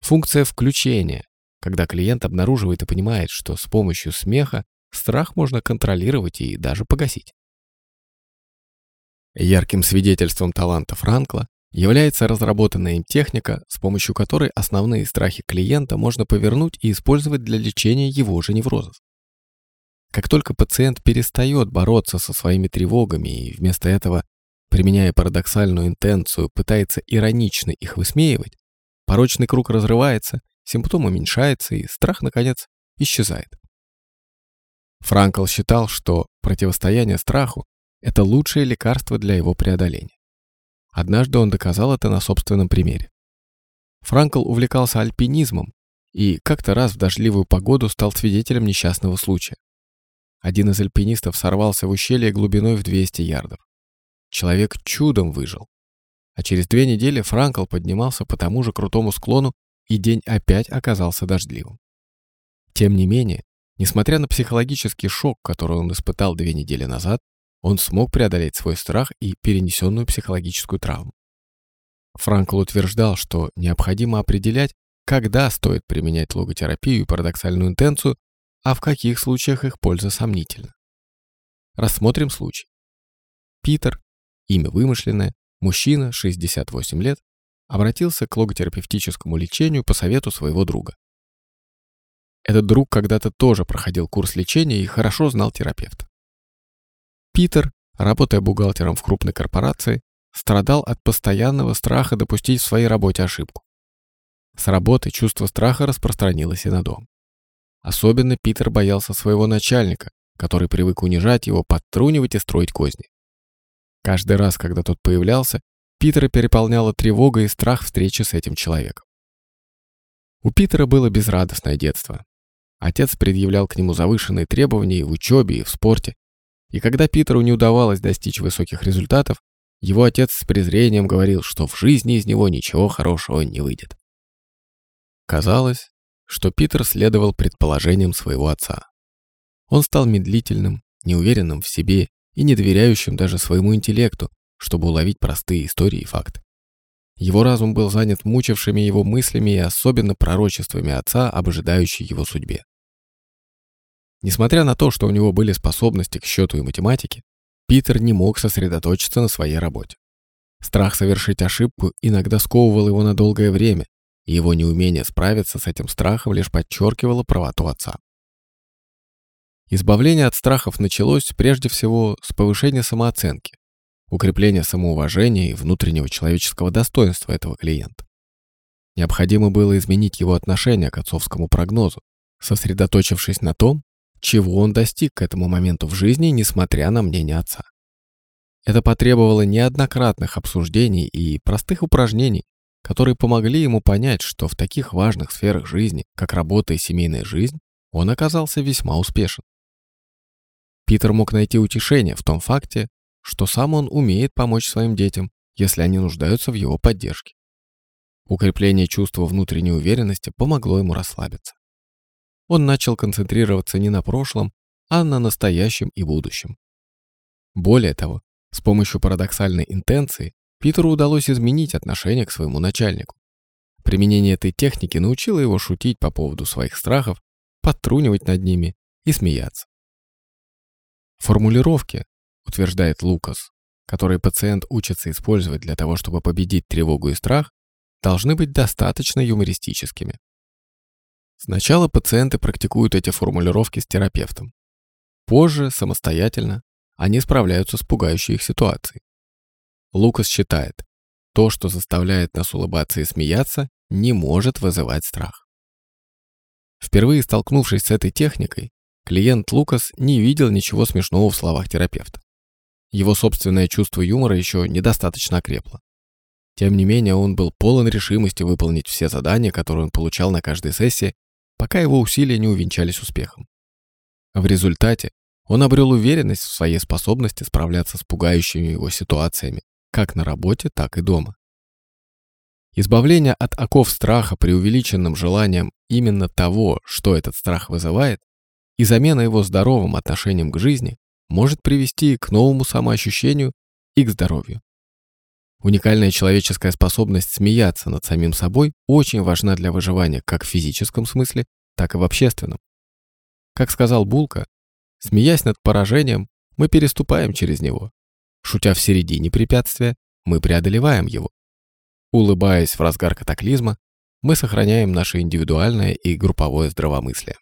Функция 0.00 0.44
включения, 0.44 1.24
когда 1.60 1.86
клиент 1.86 2.24
обнаруживает 2.24 2.82
и 2.82 2.86
понимает, 2.86 3.30
что 3.30 3.56
с 3.56 3.66
помощью 3.66 4.12
смеха 4.12 4.64
страх 4.92 5.34
можно 5.34 5.60
контролировать 5.60 6.40
и 6.40 6.56
даже 6.56 6.84
погасить. 6.84 7.32
Ярким 9.34 9.82
свидетельством 9.82 10.52
таланта 10.52 10.94
Франкла 10.94 11.48
является 11.72 12.26
разработанная 12.26 12.94
им 12.94 13.04
техника, 13.04 13.62
с 13.68 13.78
помощью 13.78 14.14
которой 14.14 14.50
основные 14.54 15.06
страхи 15.06 15.42
клиента 15.46 15.96
можно 15.96 16.26
повернуть 16.26 16.78
и 16.80 16.90
использовать 16.90 17.42
для 17.42 17.58
лечения 17.58 18.08
его 18.08 18.40
же 18.42 18.52
неврозов. 18.52 18.94
Как 20.12 20.28
только 20.28 20.54
пациент 20.54 21.02
перестает 21.02 21.70
бороться 21.70 22.18
со 22.18 22.32
своими 22.32 22.66
тревогами 22.66 23.28
и 23.28 23.56
вместо 23.56 23.88
этого, 23.88 24.24
применяя 24.68 25.12
парадоксальную 25.12 25.86
интенцию, 25.86 26.50
пытается 26.52 27.00
иронично 27.06 27.70
их 27.70 27.96
высмеивать, 27.96 28.56
порочный 29.06 29.46
круг 29.46 29.70
разрывается, 29.70 30.40
симптом 30.64 31.04
уменьшается 31.04 31.76
и 31.76 31.86
страх, 31.86 32.22
наконец, 32.22 32.66
исчезает. 32.98 33.48
Франкл 35.00 35.46
считал, 35.46 35.88
что 35.88 36.26
противостояние 36.42 37.18
страху– 37.18 37.64
это 38.02 38.22
лучшее 38.22 38.64
лекарство 38.64 39.18
для 39.18 39.36
его 39.36 39.54
преодоления. 39.54 40.19
Однажды 40.92 41.38
он 41.38 41.50
доказал 41.50 41.94
это 41.94 42.08
на 42.08 42.20
собственном 42.20 42.68
примере. 42.68 43.10
Франкл 44.00 44.40
увлекался 44.40 45.00
альпинизмом 45.00 45.72
и 46.12 46.38
как-то 46.42 46.74
раз 46.74 46.92
в 46.92 46.96
дождливую 46.96 47.44
погоду 47.44 47.88
стал 47.88 48.12
свидетелем 48.12 48.64
несчастного 48.64 49.16
случая. 49.16 49.56
Один 50.40 50.70
из 50.70 50.80
альпинистов 50.80 51.36
сорвался 51.36 51.86
в 51.86 51.90
ущелье 51.90 52.32
глубиной 52.32 52.74
в 52.74 52.82
200 52.82 53.22
ярдов. 53.22 53.58
Человек 54.30 54.76
чудом 54.84 55.32
выжил. 55.32 55.68
А 56.34 56.42
через 56.42 56.66
две 56.66 56.86
недели 56.86 57.20
Франкл 57.20 57.66
поднимался 57.66 58.24
по 58.24 58.36
тому 58.36 58.62
же 58.62 58.72
крутому 58.72 59.12
склону, 59.12 59.52
и 59.86 59.98
день 59.98 60.22
опять 60.24 60.70
оказался 60.70 61.26
дождливым. 61.26 61.78
Тем 62.72 62.96
не 62.96 63.06
менее, 63.06 63.42
несмотря 63.76 64.18
на 64.18 64.28
психологический 64.28 65.08
шок, 65.08 65.38
который 65.42 65.76
он 65.76 65.92
испытал 65.92 66.34
две 66.34 66.54
недели 66.54 66.84
назад, 66.84 67.20
он 67.62 67.78
смог 67.78 68.10
преодолеть 68.10 68.56
свой 68.56 68.76
страх 68.76 69.12
и 69.20 69.34
перенесенную 69.40 70.06
психологическую 70.06 70.80
травму. 70.80 71.12
Франкл 72.14 72.58
утверждал, 72.58 73.16
что 73.16 73.50
необходимо 73.56 74.18
определять, 74.18 74.74
когда 75.04 75.50
стоит 75.50 75.82
применять 75.86 76.34
логотерапию 76.34 77.02
и 77.02 77.06
парадоксальную 77.06 77.70
интенцию, 77.70 78.16
а 78.62 78.74
в 78.74 78.80
каких 78.80 79.18
случаях 79.18 79.64
их 79.64 79.78
польза 79.80 80.10
сомнительна. 80.10 80.74
Рассмотрим 81.74 82.30
случай. 82.30 82.66
Питер, 83.62 84.00
имя 84.48 84.70
вымышленное, 84.70 85.34
мужчина, 85.60 86.12
68 86.12 87.02
лет, 87.02 87.18
обратился 87.68 88.26
к 88.26 88.36
логотерапевтическому 88.36 89.36
лечению 89.36 89.84
по 89.84 89.94
совету 89.94 90.30
своего 90.30 90.64
друга. 90.64 90.96
Этот 92.42 92.66
друг 92.66 92.90
когда-то 92.90 93.30
тоже 93.30 93.64
проходил 93.64 94.08
курс 94.08 94.34
лечения 94.34 94.82
и 94.82 94.86
хорошо 94.86 95.30
знал 95.30 95.52
терапевта. 95.52 96.09
Питер, 97.32 97.72
работая 97.96 98.40
бухгалтером 98.40 98.96
в 98.96 99.02
крупной 99.02 99.32
корпорации, 99.32 100.00
страдал 100.32 100.80
от 100.80 101.02
постоянного 101.02 101.74
страха 101.74 102.16
допустить 102.16 102.60
в 102.60 102.64
своей 102.64 102.86
работе 102.86 103.22
ошибку. 103.22 103.62
С 104.56 104.68
работы 104.68 105.10
чувство 105.10 105.46
страха 105.46 105.86
распространилось 105.86 106.66
и 106.66 106.70
на 106.70 106.82
дом. 106.82 107.06
Особенно 107.82 108.36
Питер 108.40 108.70
боялся 108.70 109.14
своего 109.14 109.46
начальника, 109.46 110.10
который 110.36 110.68
привык 110.68 111.02
унижать 111.02 111.46
его, 111.46 111.64
подтрунивать 111.64 112.34
и 112.34 112.38
строить 112.38 112.72
козни. 112.72 113.06
Каждый 114.02 114.36
раз, 114.36 114.58
когда 114.58 114.82
тот 114.82 114.98
появлялся, 115.02 115.60
Питера 115.98 116.28
переполняла 116.28 116.94
тревога 116.94 117.42
и 117.42 117.48
страх 117.48 117.84
встречи 117.84 118.22
с 118.22 118.32
этим 118.32 118.54
человеком. 118.54 119.04
У 120.42 120.50
Питера 120.50 120.86
было 120.86 121.10
безрадостное 121.10 121.76
детство. 121.76 122.24
Отец 122.78 123.14
предъявлял 123.16 123.68
к 123.68 123.76
нему 123.76 123.92
завышенные 123.92 124.46
требования 124.46 125.00
и 125.00 125.02
в 125.02 125.10
учебе, 125.10 125.58
и 125.58 125.62
в 125.62 125.68
спорте. 125.68 126.14
И 126.70 126.80
когда 126.80 127.08
Питеру 127.08 127.40
не 127.40 127.52
удавалось 127.52 128.00
достичь 128.00 128.40
высоких 128.40 128.82
результатов, 128.82 129.42
его 129.80 130.04
отец 130.04 130.32
с 130.32 130.44
презрением 130.44 131.06
говорил, 131.06 131.42
что 131.42 131.66
в 131.66 131.78
жизни 131.78 132.16
из 132.16 132.26
него 132.26 132.48
ничего 132.48 132.88
хорошего 132.88 133.40
не 133.40 133.60
выйдет. 133.60 133.96
Казалось, 135.26 135.90
что 136.26 136.50
Питер 136.50 136.84
следовал 136.84 137.34
предположениям 137.34 138.12
своего 138.12 138.48
отца. 138.48 138.88
Он 139.68 139.82
стал 139.82 140.06
медлительным, 140.06 140.82
неуверенным 141.04 141.62
в 141.62 141.68
себе 141.68 142.08
и 142.34 142.42
не 142.42 142.54
доверяющим 142.54 143.16
даже 143.16 143.38
своему 143.38 143.74
интеллекту, 143.74 144.30
чтобы 144.56 144.88
уловить 144.88 145.18
простые 145.18 145.66
истории 145.66 146.00
и 146.00 146.04
факты. 146.04 146.42
Его 147.16 147.42
разум 147.42 147.74
был 147.74 147.90
занят 147.90 148.24
мучившими 148.24 148.80
его 148.80 149.04
мыслями 149.04 149.50
и 149.50 149.58
особенно 149.58 150.14
пророчествами 150.14 150.92
отца 150.92 151.30
об 151.30 151.48
ожидающей 151.48 152.04
его 152.04 152.24
судьбе. 152.24 152.64
Несмотря 154.22 154.64
на 154.64 154.74
то, 154.74 154.90
что 154.90 155.06
у 155.06 155.10
него 155.10 155.32
были 155.32 155.52
способности 155.52 156.18
к 156.18 156.24
счету 156.24 156.58
и 156.58 156.62
математике, 156.62 157.22
Питер 157.66 158.02
не 158.02 158.12
мог 158.12 158.38
сосредоточиться 158.38 159.20
на 159.20 159.28
своей 159.28 159.58
работе. 159.58 159.96
Страх 160.60 160.94
совершить 160.94 161.40
ошибку 161.40 161.92
иногда 162.02 162.38
сковывал 162.38 162.88
его 162.88 163.02
на 163.02 163.14
долгое 163.14 163.50
время, 163.50 163.86
и 164.26 164.34
его 164.34 164.52
неумение 164.54 165.04
справиться 165.04 165.58
с 165.58 165.66
этим 165.66 165.88
страхом 165.88 166.34
лишь 166.34 166.50
подчеркивало 166.50 167.22
правоту 167.22 167.66
отца. 167.66 167.96
Избавление 169.70 170.26
от 170.26 170.34
страхов 170.34 170.80
началось 170.80 171.32
прежде 171.36 171.68
всего 171.68 172.16
с 172.22 172.34
повышения 172.34 172.82
самооценки, 172.82 173.54
укрепления 174.10 174.64
самоуважения 174.64 175.50
и 175.50 175.54
внутреннего 175.54 176.08
человеческого 176.08 176.70
достоинства 176.70 177.32
этого 177.32 177.56
клиента. 177.56 178.04
Необходимо 178.96 179.50
было 179.50 179.78
изменить 179.78 180.20
его 180.20 180.34
отношение 180.34 180.90
к 180.90 180.98
отцовскому 180.98 181.48
прогнозу, 181.48 182.00
сосредоточившись 182.40 183.40
на 183.40 183.54
том, 183.54 183.82
чего 184.20 184.58
он 184.58 184.72
достиг 184.72 185.12
к 185.14 185.22
этому 185.22 185.48
моменту 185.48 185.86
в 185.86 185.94
жизни, 185.94 186.28
несмотря 186.28 186.90
на 186.90 187.02
мнение 187.02 187.38
отца. 187.38 187.62
Это 188.64 188.82
потребовало 188.82 189.42
неоднократных 189.42 190.36
обсуждений 190.36 191.06
и 191.06 191.38
простых 191.38 191.82
упражнений, 191.82 192.44
которые 192.82 193.16
помогли 193.16 193.62
ему 193.62 193.80
понять, 193.80 194.22
что 194.22 194.48
в 194.48 194.54
таких 194.54 194.92
важных 194.92 195.32
сферах 195.32 195.66
жизни, 195.66 196.04
как 196.14 196.32
работа 196.32 196.74
и 196.74 196.78
семейная 196.78 197.24
жизнь, 197.24 197.58
он 197.92 198.10
оказался 198.10 198.60
весьма 198.60 198.98
успешен. 198.98 199.42
Питер 200.86 201.12
мог 201.12 201.32
найти 201.32 201.58
утешение 201.58 202.14
в 202.14 202.22
том 202.22 202.40
факте, 202.40 202.88
что 203.22 203.46
сам 203.46 203.74
он 203.74 203.88
умеет 203.90 204.32
помочь 204.34 204.68
своим 204.68 204.96
детям, 204.96 205.30
если 205.56 205.82
они 205.82 205.98
нуждаются 205.98 206.50
в 206.50 206.54
его 206.54 206.78
поддержке. 206.78 207.34
Укрепление 208.26 208.86
чувства 208.86 209.24
внутренней 209.26 209.72
уверенности 209.72 210.32
помогло 210.36 210.78
ему 210.78 210.94
расслабиться. 210.94 211.54
Он 212.50 212.66
начал 212.66 212.96
концентрироваться 212.96 213.78
не 213.78 213.90
на 213.90 214.02
прошлом, 214.02 214.52
а 214.88 215.04
на 215.04 215.20
настоящем 215.20 215.90
и 215.90 216.02
будущем. 216.02 216.56
Более 217.54 217.94
того, 217.94 218.22
с 218.50 218.60
помощью 218.60 219.00
парадоксальной 219.00 219.64
интенции 219.68 220.34
Питеру 220.58 220.90
удалось 220.90 221.30
изменить 221.30 221.76
отношение 221.76 222.26
к 222.26 222.32
своему 222.32 222.58
начальнику. 222.58 223.14
Применение 223.84 224.34
этой 224.34 224.50
техники 224.50 224.98
научило 224.98 225.38
его 225.38 225.58
шутить 225.58 226.00
по 226.00 226.10
поводу 226.10 226.44
своих 226.44 226.76
страхов, 226.76 227.22
подтрунивать 227.62 228.26
над 228.26 228.42
ними 228.42 228.74
и 229.04 229.12
смеяться. 229.12 229.66
Формулировки, 231.18 232.04
утверждает 232.44 233.04
Лукас, 233.04 233.52
которые 233.86 234.18
пациент 234.18 234.64
учится 234.70 235.12
использовать 235.12 235.60
для 235.60 235.76
того, 235.76 235.94
чтобы 235.94 236.20
победить 236.20 236.66
тревогу 236.66 237.10
и 237.10 237.14
страх, 237.14 237.52
должны 238.02 238.34
быть 238.34 238.50
достаточно 238.50 239.20
юмористическими. 239.20 240.18
Сначала 241.42 241.88
пациенты 241.88 242.38
практикуют 242.38 242.94
эти 242.94 243.08
формулировки 243.08 243.80
с 243.80 243.86
терапевтом. 243.86 244.52
Позже, 245.24 245.70
самостоятельно, 245.70 246.62
они 246.96 247.18
справляются 247.20 247.78
с 247.78 247.80
пугающей 247.80 248.34
их 248.34 248.42
ситуацией. 248.42 249.00
Лукас 249.94 250.26
считает, 250.26 250.84
то, 251.32 251.48
что 251.48 251.70
заставляет 251.70 252.34
нас 252.34 252.52
улыбаться 252.52 253.00
и 253.00 253.06
смеяться, 253.06 253.70
не 253.88 254.12
может 254.12 254.60
вызывать 254.60 255.06
страх. 255.06 255.48
Впервые 256.78 257.22
столкнувшись 257.22 257.84
с 257.84 257.90
этой 257.90 258.10
техникой, 258.10 258.70
клиент 259.06 259.50
Лукас 259.50 259.92
не 259.96 260.20
видел 260.20 260.50
ничего 260.50 260.84
смешного 260.84 261.30
в 261.30 261.36
словах 261.36 261.70
терапевта. 261.70 262.20
Его 262.92 263.14
собственное 263.14 263.66
чувство 263.66 264.02
юмора 264.02 264.36
еще 264.36 264.68
недостаточно 264.68 265.38
окрепло. 265.38 265.80
Тем 266.56 266.76
не 266.76 266.84
менее, 266.84 267.14
он 267.14 267.34
был 267.34 267.50
полон 267.56 267.88
решимости 267.88 268.42
выполнить 268.42 268.88
все 268.88 269.08
задания, 269.08 269.50
которые 269.50 269.84
он 269.84 269.90
получал 269.90 270.30
на 270.30 270.42
каждой 270.42 270.74
сессии, 270.74 271.14
пока 271.60 271.78
его 271.78 272.00
усилия 272.00 272.38
не 272.38 272.48
увенчались 272.48 273.02
успехом. 273.02 273.46
В 274.32 274.46
результате 274.46 275.10
он 275.44 275.62
обрел 275.62 275.90
уверенность 275.90 276.40
в 276.40 276.54
своей 276.54 276.78
способности 276.78 277.44
справляться 277.44 277.98
с 277.98 278.02
пугающими 278.02 278.68
его 278.68 278.88
ситуациями 278.88 279.60
как 279.92 280.14
на 280.14 280.24
работе, 280.24 280.70
так 280.72 280.96
и 280.96 281.02
дома. 281.02 281.36
Избавление 282.74 283.34
от 283.34 283.52
оков 283.58 283.90
страха 283.90 284.36
преувеличенным 284.36 285.14
желанием 285.14 285.70
именно 285.90 286.30
того, 286.30 286.80
что 286.82 287.14
этот 287.14 287.34
страх 287.34 287.68
вызывает, 287.68 288.20
и 288.78 288.84
замена 288.84 289.20
его 289.20 289.42
здоровым 289.42 289.96
отношением 289.96 290.52
к 290.52 290.58
жизни 290.58 290.96
может 291.28 291.60
привести 291.62 292.16
к 292.16 292.30
новому 292.30 292.64
самоощущению 292.64 293.52
и 293.96 294.04
к 294.06 294.08
здоровью. 294.08 294.62
Уникальная 295.62 296.10
человеческая 296.10 296.72
способность 296.72 297.32
смеяться 297.32 297.90
над 297.90 298.04
самим 298.04 298.32
собой 298.32 298.72
очень 298.86 299.22
важна 299.22 299.56
для 299.56 299.72
выживания 299.72 300.22
как 300.24 300.44
в 300.44 300.48
физическом 300.48 301.04
смысле, 301.04 301.44
так 301.76 301.94
и 301.94 301.98
в 301.98 302.02
общественном. 302.02 302.58
Как 303.54 303.70
сказал 303.70 304.06
Булка, 304.06 304.46
смеясь 304.98 305.44
над 305.44 305.56
поражением, 305.62 306.28
мы 306.56 306.68
переступаем 306.68 307.34
через 307.34 307.60
него. 307.60 307.90
Шутя 308.42 308.72
в 308.72 308.80
середине 308.80 309.30
препятствия, 309.30 309.96
мы 310.24 310.40
преодолеваем 310.40 311.06
его. 311.06 311.28
Улыбаясь 312.12 312.74
в 312.78 312.80
разгар 312.80 313.14
катаклизма, 313.14 313.76
мы 314.22 314.36
сохраняем 314.36 314.92
наше 314.92 315.20
индивидуальное 315.20 315.92
и 315.92 316.16
групповое 316.16 316.70
здравомыслие. 316.70 317.36